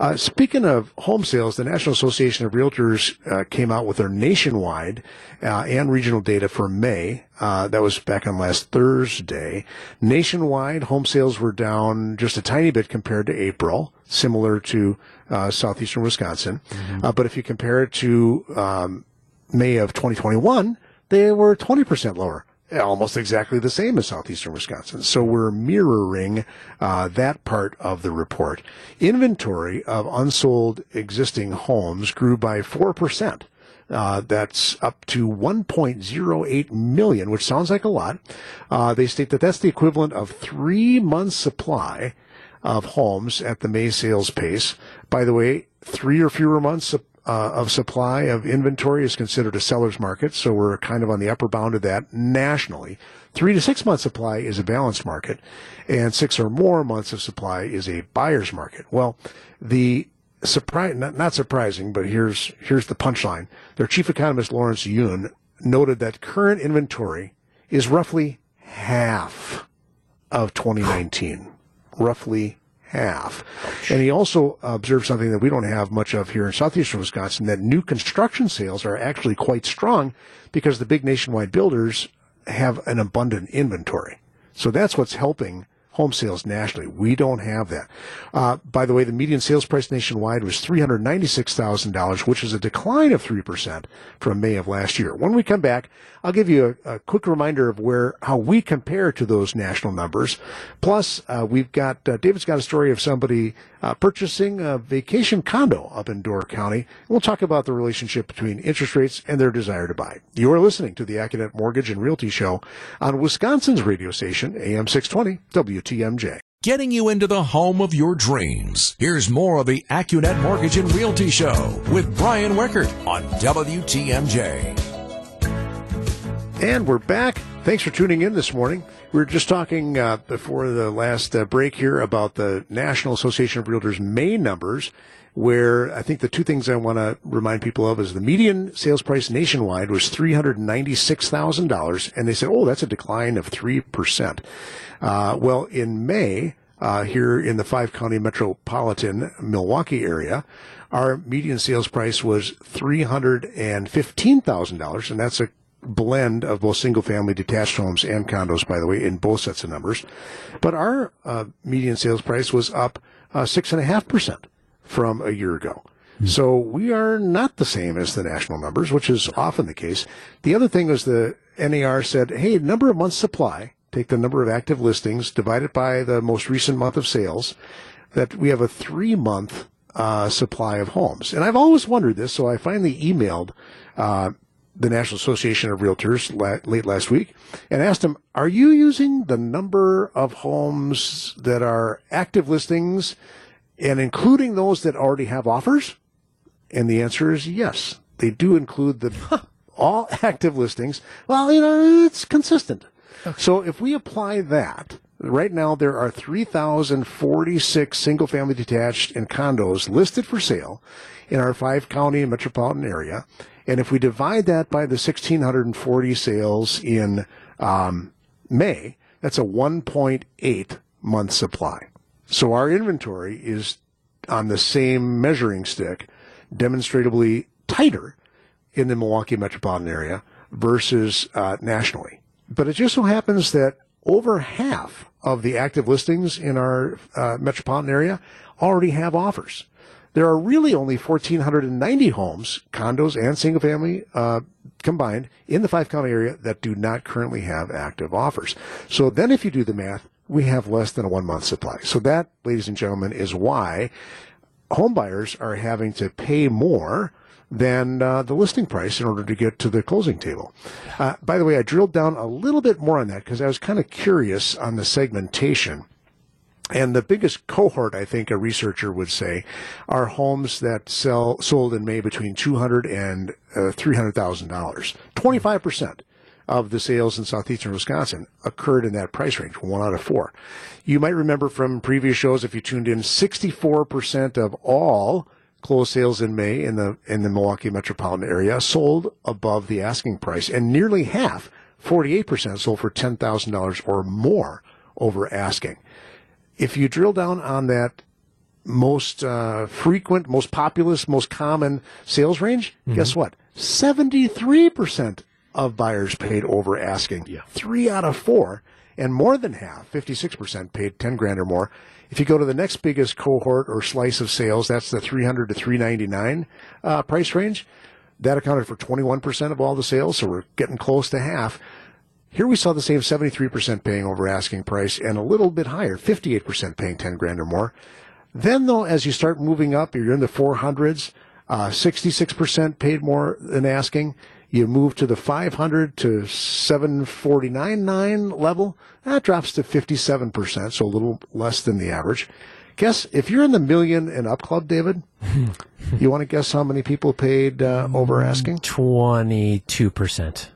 Uh, 0.00 0.16
speaking 0.16 0.64
of 0.64 0.92
home 0.98 1.24
sales, 1.24 1.56
the 1.56 1.64
National 1.64 1.92
Association 1.92 2.46
of 2.46 2.52
Realtors 2.52 3.16
uh, 3.30 3.44
came 3.44 3.70
out 3.70 3.86
with 3.86 3.98
their 3.98 4.08
nationwide 4.08 5.02
uh, 5.42 5.64
and 5.66 5.90
regional 5.90 6.20
data 6.20 6.48
for 6.48 6.68
May. 6.68 7.24
Uh, 7.40 7.66
that 7.68 7.82
was 7.82 7.98
back 7.98 8.26
on 8.26 8.38
last 8.38 8.70
Thursday. 8.70 9.64
Nationwide, 10.00 10.84
home 10.84 11.04
sales 11.04 11.40
were 11.40 11.52
down 11.52 12.16
just 12.16 12.36
a 12.36 12.42
tiny 12.42 12.70
bit 12.70 12.88
compared 12.88 13.26
to 13.26 13.32
April, 13.34 13.92
similar 14.04 14.60
to 14.60 14.96
uh, 15.30 15.50
southeastern 15.50 16.02
Wisconsin. 16.02 16.60
Uh, 17.02 17.10
but 17.12 17.26
if 17.26 17.36
you 17.36 17.42
compare 17.42 17.82
it 17.82 17.92
to 17.92 18.44
um, 18.54 19.04
May 19.52 19.76
of 19.76 19.92
2021, 19.92 20.76
they 21.08 21.32
were 21.32 21.56
20% 21.56 22.16
lower. 22.16 22.44
Almost 22.72 23.16
exactly 23.16 23.58
the 23.58 23.70
same 23.70 23.98
as 23.98 24.06
southeastern 24.06 24.54
Wisconsin. 24.54 25.02
So 25.02 25.22
we're 25.22 25.50
mirroring 25.50 26.44
uh, 26.80 27.08
that 27.08 27.44
part 27.44 27.76
of 27.78 28.02
the 28.02 28.10
report. 28.10 28.62
Inventory 28.98 29.84
of 29.84 30.06
unsold 30.06 30.82
existing 30.94 31.52
homes 31.52 32.12
grew 32.12 32.36
by 32.36 32.60
4%. 32.60 33.42
Uh, 33.90 34.22
that's 34.22 34.82
up 34.82 35.04
to 35.04 35.28
1.08 35.28 36.72
million, 36.72 37.30
which 37.30 37.44
sounds 37.44 37.70
like 37.70 37.84
a 37.84 37.88
lot. 37.88 38.18
Uh, 38.70 38.94
they 38.94 39.06
state 39.06 39.28
that 39.30 39.42
that's 39.42 39.58
the 39.58 39.68
equivalent 39.68 40.14
of 40.14 40.30
three 40.30 40.98
months' 40.98 41.36
supply 41.36 42.14
of 42.62 42.84
homes 42.86 43.42
at 43.42 43.60
the 43.60 43.68
May 43.68 43.90
sales 43.90 44.30
pace. 44.30 44.76
By 45.10 45.24
the 45.24 45.34
way, 45.34 45.66
three 45.82 46.22
or 46.22 46.30
fewer 46.30 46.60
months 46.60 46.94
uh, 47.24 47.52
of 47.52 47.70
supply 47.70 48.22
of 48.22 48.44
inventory 48.44 49.04
is 49.04 49.14
considered 49.14 49.54
a 49.54 49.60
seller's 49.60 50.00
market, 50.00 50.34
so 50.34 50.52
we're 50.52 50.76
kind 50.78 51.02
of 51.02 51.10
on 51.10 51.20
the 51.20 51.28
upper 51.28 51.48
bound 51.48 51.74
of 51.74 51.82
that 51.82 52.12
nationally. 52.12 52.98
Three 53.32 53.52
to 53.52 53.60
six 53.60 53.86
months 53.86 54.02
supply 54.02 54.38
is 54.38 54.58
a 54.58 54.64
balanced 54.64 55.06
market, 55.06 55.38
and 55.88 56.12
six 56.12 56.40
or 56.40 56.50
more 56.50 56.82
months 56.84 57.12
of 57.12 57.22
supply 57.22 57.62
is 57.62 57.88
a 57.88 58.02
buyer's 58.12 58.52
market. 58.52 58.86
Well, 58.90 59.16
the 59.60 60.08
surprise, 60.42 60.96
not, 60.96 61.16
not 61.16 61.32
surprising, 61.32 61.92
but 61.92 62.06
here's 62.06 62.52
here's 62.60 62.86
the 62.86 62.94
punchline. 62.94 63.46
Their 63.76 63.86
chief 63.86 64.10
economist 64.10 64.52
Lawrence 64.52 64.84
Yun 64.84 65.30
noted 65.60 66.00
that 66.00 66.20
current 66.20 66.60
inventory 66.60 67.34
is 67.70 67.88
roughly 67.88 68.40
half 68.56 69.68
of 70.30 70.54
2019, 70.54 71.52
roughly 71.96 72.58
half. 72.92 73.42
And 73.90 74.00
he 74.02 74.10
also 74.10 74.58
observed 74.62 75.06
something 75.06 75.30
that 75.32 75.38
we 75.38 75.48
don't 75.48 75.62
have 75.64 75.90
much 75.90 76.12
of 76.14 76.30
here 76.30 76.46
in 76.46 76.52
southeastern 76.52 77.00
Wisconsin, 77.00 77.46
that 77.46 77.58
new 77.58 77.80
construction 77.80 78.48
sales 78.48 78.84
are 78.84 78.98
actually 78.98 79.34
quite 79.34 79.64
strong 79.64 80.14
because 80.52 80.78
the 80.78 80.84
big 80.84 81.02
nationwide 81.02 81.50
builders 81.50 82.08
have 82.46 82.86
an 82.86 82.98
abundant 82.98 83.48
inventory. 83.50 84.18
So 84.52 84.70
that's 84.70 84.98
what's 84.98 85.14
helping 85.14 85.66
home 85.92 86.12
sales 86.12 86.46
nationally. 86.46 86.86
We 86.86 87.14
don't 87.14 87.40
have 87.40 87.68
that. 87.68 87.88
Uh, 88.32 88.56
by 88.64 88.86
the 88.86 88.94
way, 88.94 89.04
the 89.04 89.12
median 89.12 89.40
sales 89.40 89.66
price 89.66 89.90
nationwide 89.90 90.42
was 90.42 90.54
$396,000, 90.54 92.26
which 92.26 92.42
is 92.42 92.52
a 92.52 92.58
decline 92.58 93.12
of 93.12 93.22
3% 93.22 93.84
from 94.18 94.40
May 94.40 94.56
of 94.56 94.66
last 94.66 94.98
year. 94.98 95.14
When 95.14 95.34
we 95.34 95.42
come 95.42 95.60
back, 95.60 95.90
I'll 96.24 96.32
give 96.32 96.48
you 96.48 96.76
a, 96.84 96.94
a 96.94 96.98
quick 97.00 97.26
reminder 97.26 97.68
of 97.68 97.78
where, 97.78 98.14
how 98.22 98.36
we 98.36 98.62
compare 98.62 99.12
to 99.12 99.26
those 99.26 99.54
national 99.54 99.92
numbers. 99.92 100.38
Plus, 100.80 101.20
uh, 101.28 101.46
we've 101.48 101.70
got, 101.72 102.08
uh, 102.08 102.16
David's 102.16 102.44
got 102.44 102.58
a 102.58 102.62
story 102.62 102.90
of 102.90 103.00
somebody 103.00 103.54
uh, 103.82 103.94
purchasing 103.94 104.60
a 104.60 104.78
vacation 104.78 105.42
condo 105.42 105.90
up 105.92 106.08
in 106.08 106.22
Door 106.22 106.44
County. 106.44 106.86
We'll 107.08 107.20
talk 107.20 107.42
about 107.42 107.66
the 107.66 107.72
relationship 107.72 108.28
between 108.28 108.60
interest 108.60 108.94
rates 108.94 109.22
and 109.26 109.40
their 109.40 109.50
desire 109.50 109.88
to 109.88 109.94
buy. 109.94 110.20
You 110.34 110.52
are 110.52 110.60
listening 110.60 110.94
to 110.94 111.04
the 111.04 111.14
Accunet 111.14 111.54
Mortgage 111.54 111.90
and 111.90 112.00
Realty 112.00 112.30
Show 112.30 112.60
on 113.00 113.20
Wisconsin's 113.20 113.82
radio 113.82 114.12
station, 114.12 114.54
AM 114.56 114.86
620, 114.86 115.40
WTMJ. 115.82 116.40
Getting 116.62 116.92
you 116.92 117.08
into 117.08 117.26
the 117.26 117.42
home 117.42 117.80
of 117.80 117.92
your 117.92 118.14
dreams. 118.14 118.94
Here's 118.98 119.28
more 119.28 119.58
of 119.58 119.66
the 119.66 119.84
AccuNet 119.90 120.40
Mortgage 120.42 120.76
and 120.76 120.92
Realty 120.92 121.28
Show 121.28 121.82
with 121.90 122.16
Brian 122.16 122.52
Wickert 122.52 122.88
on 123.04 123.24
WTMJ. 123.40 124.78
And 126.62 126.86
we're 126.86 126.98
back. 126.98 127.38
Thanks 127.64 127.82
for 127.82 127.90
tuning 127.90 128.22
in 128.22 128.34
this 128.34 128.54
morning. 128.54 128.84
We 129.10 129.18
were 129.18 129.24
just 129.24 129.48
talking 129.48 129.98
uh, 129.98 130.18
before 130.28 130.68
the 130.68 130.90
last 130.90 131.34
uh, 131.34 131.44
break 131.44 131.74
here 131.74 132.00
about 132.00 132.36
the 132.36 132.64
National 132.68 133.14
Association 133.14 133.60
of 133.60 133.66
Realtors 133.66 133.98
May 133.98 134.36
numbers, 134.36 134.92
where 135.34 135.94
I 135.94 136.02
think 136.02 136.20
the 136.20 136.28
two 136.28 136.44
things 136.44 136.68
I 136.68 136.76
want 136.76 136.98
to 136.98 137.16
remind 137.24 137.62
people 137.62 137.88
of 137.88 137.98
is 137.98 138.12
the 138.12 138.20
median 138.20 138.74
sales 138.74 139.00
price 139.00 139.30
nationwide 139.30 139.90
was 139.90 140.10
$396,000. 140.10 142.12
And 142.16 142.28
they 142.28 142.34
said, 142.34 142.50
oh, 142.50 142.66
that's 142.66 142.82
a 142.82 142.86
decline 142.86 143.38
of 143.38 143.50
3%. 143.50 144.40
Uh, 145.00 145.38
well, 145.40 145.64
in 145.64 146.04
May, 146.06 146.54
uh, 146.80 147.04
here 147.04 147.40
in 147.40 147.56
the 147.56 147.64
five 147.64 147.94
county 147.94 148.18
metropolitan 148.18 149.30
Milwaukee 149.40 150.04
area, 150.04 150.44
our 150.90 151.16
median 151.18 151.58
sales 151.58 151.88
price 151.88 152.22
was 152.22 152.50
$315,000. 152.52 155.10
And 155.10 155.18
that's 155.18 155.40
a 155.40 155.48
blend 155.82 156.44
of 156.44 156.60
both 156.60 156.76
single 156.76 157.02
family 157.02 157.32
detached 157.32 157.78
homes 157.78 158.04
and 158.04 158.28
condos, 158.28 158.68
by 158.68 158.78
the 158.78 158.86
way, 158.86 159.02
in 159.02 159.16
both 159.16 159.40
sets 159.40 159.64
of 159.64 159.70
numbers. 159.70 160.04
But 160.60 160.74
our 160.74 161.10
uh, 161.24 161.46
median 161.64 161.96
sales 161.96 162.20
price 162.20 162.52
was 162.52 162.70
up 162.72 162.98
uh, 163.32 163.46
six 163.46 163.72
and 163.72 163.80
a 163.80 163.84
half 163.84 164.06
percent 164.06 164.46
from 164.82 165.20
a 165.20 165.30
year 165.30 165.54
ago. 165.54 165.82
So 166.24 166.56
we 166.56 166.92
are 166.92 167.18
not 167.18 167.56
the 167.56 167.64
same 167.64 167.96
as 167.96 168.14
the 168.14 168.22
national 168.22 168.60
numbers, 168.60 168.92
which 168.92 169.10
is 169.10 169.28
often 169.36 169.66
the 169.66 169.74
case. 169.74 170.06
The 170.42 170.54
other 170.54 170.68
thing 170.68 170.86
was 170.86 171.04
the 171.04 171.36
NAR 171.58 172.02
said, 172.04 172.30
hey, 172.30 172.58
number 172.58 172.88
of 172.88 172.96
months 172.96 173.16
supply, 173.16 173.72
take 173.90 174.08
the 174.08 174.18
number 174.18 174.42
of 174.42 174.48
active 174.48 174.80
listings, 174.80 175.32
divide 175.32 175.64
it 175.64 175.72
by 175.72 176.04
the 176.04 176.22
most 176.22 176.48
recent 176.48 176.78
month 176.78 176.96
of 176.96 177.08
sales, 177.08 177.56
that 178.12 178.36
we 178.36 178.50
have 178.50 178.60
a 178.60 178.68
three 178.68 179.16
month 179.16 179.68
uh, 179.94 180.28
supply 180.28 180.78
of 180.78 180.88
homes. 180.88 181.32
And 181.32 181.42
I've 181.42 181.56
always 181.56 181.88
wondered 181.88 182.16
this, 182.16 182.32
so 182.32 182.46
I 182.48 182.56
finally 182.56 183.00
emailed 183.00 183.50
uh, 183.96 184.30
the 184.76 184.90
National 184.90 185.16
Association 185.16 185.70
of 185.70 185.80
Realtors 185.80 186.34
la- 186.34 186.70
late 186.70 186.86
last 186.86 187.10
week 187.10 187.34
and 187.70 187.82
asked 187.82 188.02
them, 188.02 188.16
are 188.34 188.48
you 188.48 188.70
using 188.70 189.24
the 189.24 189.36
number 189.36 190.10
of 190.14 190.32
homes 190.34 191.34
that 191.36 191.62
are 191.62 192.00
active 192.10 192.48
listings 192.48 193.16
and 193.82 194.00
including 194.00 194.54
those 194.54 194.82
that 194.84 194.96
already 194.96 195.26
have 195.26 195.46
offers? 195.46 195.96
And 196.70 196.88
the 196.88 197.02
answer 197.02 197.32
is 197.32 197.48
yes. 197.48 198.00
They 198.18 198.30
do 198.30 198.56
include 198.56 199.00
the 199.00 199.42
all 199.76 200.08
active 200.22 200.56
listings. 200.56 201.02
Well, 201.26 201.52
you 201.52 201.60
know, 201.60 202.04
it's 202.04 202.24
consistent. 202.24 202.86
So 203.36 203.60
if 203.60 203.80
we 203.80 203.92
apply 203.94 204.40
that, 204.42 204.98
right 205.18 205.52
now 205.52 205.74
there 205.74 205.98
are 205.98 206.10
3,046 206.10 207.98
single 207.98 208.26
family 208.26 208.54
detached 208.54 209.14
and 209.14 209.28
condos 209.28 209.88
listed 209.88 210.26
for 210.26 210.40
sale 210.40 210.82
in 211.28 211.40
our 211.40 211.54
five 211.54 211.88
county 211.88 212.22
and 212.22 212.30
metropolitan 212.30 212.84
area. 212.84 213.26
And 213.66 213.78
if 213.78 213.92
we 213.92 213.98
divide 213.98 214.46
that 214.46 214.70
by 214.70 214.86
the 214.86 214.94
1,640 214.94 216.14
sales 216.14 216.82
in 216.82 217.26
um, 217.58 218.12
May, 218.50 218.96
that's 219.20 219.38
a 219.38 219.42
1.8 219.42 220.78
month 221.00 221.32
supply. 221.32 221.86
So 222.32 222.54
our 222.54 222.70
inventory 222.70 223.36
is 223.36 223.76
on 224.26 224.48
the 224.48 224.56
same 224.56 225.20
measuring 225.20 225.66
stick 225.66 226.08
demonstrably 226.54 227.48
tighter 227.68 228.16
in 228.72 228.88
the 228.88 228.96
Milwaukee 228.96 229.36
metropolitan 229.36 229.86
area 229.86 230.22
versus 230.50 231.28
uh, 231.34 231.58
nationally. 231.60 232.20
But 232.48 232.68
it 232.68 232.72
just 232.72 232.94
so 232.94 233.02
happens 233.02 233.52
that 233.52 233.76
over 234.06 234.38
half 234.38 235.10
of 235.22 235.42
the 235.42 235.58
active 235.58 235.86
listings 235.86 236.38
in 236.38 236.56
our 236.56 236.98
uh, 237.14 237.36
metropolitan 237.38 237.90
area 237.90 238.18
already 238.62 238.90
have 238.90 239.14
offers. 239.14 239.64
There 240.14 240.26
are 240.26 240.38
really 240.38 240.74
only 240.74 240.96
1,490 240.96 242.08
homes, 242.08 242.60
condos 242.72 243.14
and 243.14 243.36
single 243.36 243.60
family 243.60 244.04
uh, 244.14 244.40
combined, 244.82 245.28
in 245.46 245.60
the 245.60 245.68
five 245.68 245.90
county 245.90 246.10
area 246.10 246.36
that 246.36 246.62
do 246.62 246.74
not 246.74 247.04
currently 247.04 247.42
have 247.42 247.70
active 247.70 248.14
offers. 248.14 248.54
So 248.88 249.10
then, 249.10 249.30
if 249.30 249.44
you 249.44 249.50
do 249.50 249.64
the 249.64 249.74
math, 249.74 250.08
we 250.28 250.44
have 250.44 250.68
less 250.68 250.92
than 250.92 251.04
a 251.04 251.08
one 251.08 251.24
month 251.24 251.44
supply. 251.44 251.78
So 251.82 251.98
that, 252.00 252.30
ladies 252.44 252.68
and 252.68 252.76
gentlemen, 252.76 253.12
is 253.12 253.34
why 253.34 253.90
home 254.70 254.94
buyers 254.94 255.36
are 255.40 255.56
having 255.56 255.92
to 255.94 256.08
pay 256.08 256.48
more 256.48 257.12
than 257.50 258.00
uh, 258.00 258.22
the 258.22 258.34
listing 258.34 258.64
price 258.64 258.98
in 258.98 259.06
order 259.06 259.22
to 259.22 259.34
get 259.34 259.58
to 259.58 259.68
the 259.68 259.82
closing 259.82 260.18
table. 260.18 260.54
Uh, 260.98 261.16
by 261.22 261.36
the 261.36 261.44
way, 261.44 261.58
I 261.58 261.62
drilled 261.62 261.92
down 261.92 262.16
a 262.16 262.26
little 262.26 262.62
bit 262.62 262.80
more 262.80 262.98
on 262.98 263.08
that 263.08 263.24
because 263.24 263.42
I 263.42 263.46
was 263.46 263.58
kind 263.58 263.78
of 263.78 263.90
curious 263.90 264.56
on 264.56 264.76
the 264.76 264.84
segmentation. 264.86 265.84
And 266.70 266.96
the 266.96 267.02
biggest 267.02 267.46
cohort, 267.46 267.94
I 267.94 268.06
think, 268.06 268.30
a 268.30 268.38
researcher 268.38 268.90
would 268.90 269.10
say, 269.10 269.44
are 269.86 270.06
homes 270.06 270.60
that 270.60 270.88
sell 270.88 271.38
sold 271.42 271.74
in 271.74 271.84
May 271.84 272.00
between 272.00 272.34
two 272.34 272.56
hundred 272.56 272.86
and 272.86 273.34
uh, 273.54 273.72
three 273.72 273.96
hundred 273.96 274.14
thousand 274.14 274.48
dollars. 274.48 274.94
Twenty 275.14 275.38
five 275.38 275.62
percent 275.62 276.02
of 276.52 276.70
the 276.70 276.80
sales 276.80 277.18
in 277.18 277.24
southeastern 277.24 277.72
Wisconsin 277.72 278.26
occurred 278.44 278.84
in 278.84 278.92
that 278.92 279.12
price 279.12 279.40
range, 279.40 279.54
one 279.56 279.80
out 279.80 279.94
of 279.94 280.02
four. 280.02 280.32
You 280.84 281.00
might 281.00 281.14
remember 281.14 281.48
from 281.48 281.80
previous 281.80 282.16
shows, 282.16 282.44
if 282.44 282.54
you 282.54 282.60
tuned 282.60 282.88
in, 282.88 283.02
sixty 283.02 283.50
four 283.50 283.84
percent 283.84 284.36
of 284.36 284.54
all 284.62 285.26
closed 285.62 285.92
sales 285.92 286.20
in 286.20 286.36
May 286.36 286.62
in 286.62 286.76
the 286.76 286.98
in 287.06 287.22
the 287.22 287.30
Milwaukee 287.30 287.70
metropolitan 287.70 288.28
area 288.28 288.60
sold 288.60 289.14
above 289.24 289.66
the 289.66 289.80
asking 289.80 290.18
price, 290.18 290.48
and 290.48 290.72
nearly 290.72 291.04
half, 291.04 291.50
forty 291.78 292.16
eight 292.16 292.26
percent, 292.26 292.60
sold 292.60 292.80
for 292.80 292.90
ten 292.90 293.16
thousand 293.16 293.52
dollars 293.52 293.80
or 293.86 294.02
more 294.02 294.62
over 294.96 295.32
asking 295.32 295.78
if 296.58 296.76
you 296.76 296.88
drill 296.88 297.12
down 297.12 297.40
on 297.40 297.66
that 297.66 298.02
most 298.64 299.24
uh, 299.24 299.66
frequent, 299.66 300.28
most 300.28 300.50
populous, 300.50 301.08
most 301.08 301.30
common 301.30 301.80
sales 302.04 302.40
range, 302.40 302.74
mm-hmm. 302.82 302.94
guess 302.94 303.16
what? 303.16 303.34
73% 303.56 305.20
of 305.54 305.76
buyers 305.76 306.14
paid 306.14 306.44
over 306.44 306.78
asking. 306.78 307.26
Yeah. 307.26 307.42
Three 307.48 307.88
out 307.88 308.04
of 308.04 308.16
four. 308.16 308.62
And 308.98 309.14
more 309.14 309.38
than 309.38 309.54
half, 309.54 309.90
56%, 309.90 310.72
paid 310.72 310.98
10 310.98 311.16
grand 311.16 311.40
or 311.40 311.44
more. 311.44 311.70
If 312.10 312.20
you 312.20 312.26
go 312.26 312.36
to 312.36 312.44
the 312.44 312.52
next 312.52 312.76
biggest 312.76 313.16
cohort 313.16 313.68
or 313.68 313.80
slice 313.80 314.20
of 314.20 314.30
sales, 314.30 314.68
that's 314.68 314.90
the 314.90 315.00
300 315.00 315.48
to 315.48 315.54
399 315.54 316.46
uh, 316.84 317.02
price 317.02 317.34
range. 317.34 317.66
That 318.20 318.36
accounted 318.36 318.66
for 318.66 318.76
21% 318.76 319.50
of 319.50 319.60
all 319.60 319.74
the 319.74 319.82
sales, 319.82 320.18
so 320.18 320.26
we're 320.26 320.44
getting 320.56 320.76
close 320.76 321.08
to 321.10 321.18
half. 321.18 321.58
Here 322.28 322.46
we 322.46 322.56
saw 322.56 322.72
the 322.72 322.82
same 322.82 323.00
73% 323.00 323.82
paying 323.82 324.04
over 324.04 324.28
asking 324.28 324.64
price 324.64 324.98
and 324.98 325.18
a 325.18 325.22
little 325.22 325.50
bit 325.50 325.68
higher, 325.68 325.96
58% 325.96 326.76
paying 326.76 326.96
10 326.96 327.16
grand 327.16 327.40
or 327.40 327.44
more. 327.44 327.72
Then 328.34 328.66
though, 328.66 328.84
as 328.84 329.04
you 329.04 329.12
start 329.12 329.40
moving 329.40 329.74
up, 329.74 329.94
you're 329.94 330.12
in 330.12 330.20
the 330.20 330.28
400s, 330.28 331.12
uh, 331.48 331.68
66% 331.68 332.78
paid 332.78 333.02
more 333.02 333.36
than 333.40 333.66
asking. 333.66 334.14
You 334.52 334.66
move 334.66 334.94
to 334.96 335.06
the 335.06 335.16
500 335.16 335.96
to 335.96 336.24
749.9 336.24 338.38
level. 338.38 338.76
That 339.04 339.22
drops 339.22 339.52
to 339.52 339.62
57%, 339.62 340.72
so 340.72 340.84
a 340.84 340.86
little 340.86 341.18
less 341.32 341.62
than 341.62 341.78
the 341.78 341.88
average. 341.88 342.28
Guess 342.76 343.06
if 343.12 343.30
you're 343.30 343.44
in 343.44 343.52
the 343.52 343.58
million 343.58 344.10
and 344.10 344.26
up 344.26 344.42
club, 344.42 344.68
David, 344.68 345.02
you 345.98 346.10
want 346.10 346.20
to 346.20 346.26
guess 346.26 346.52
how 346.52 346.62
many 346.62 346.82
people 346.82 347.14
paid 347.14 347.62
uh, 347.62 347.88
over 347.94 348.20
asking? 348.20 348.58
22%. 348.58 350.48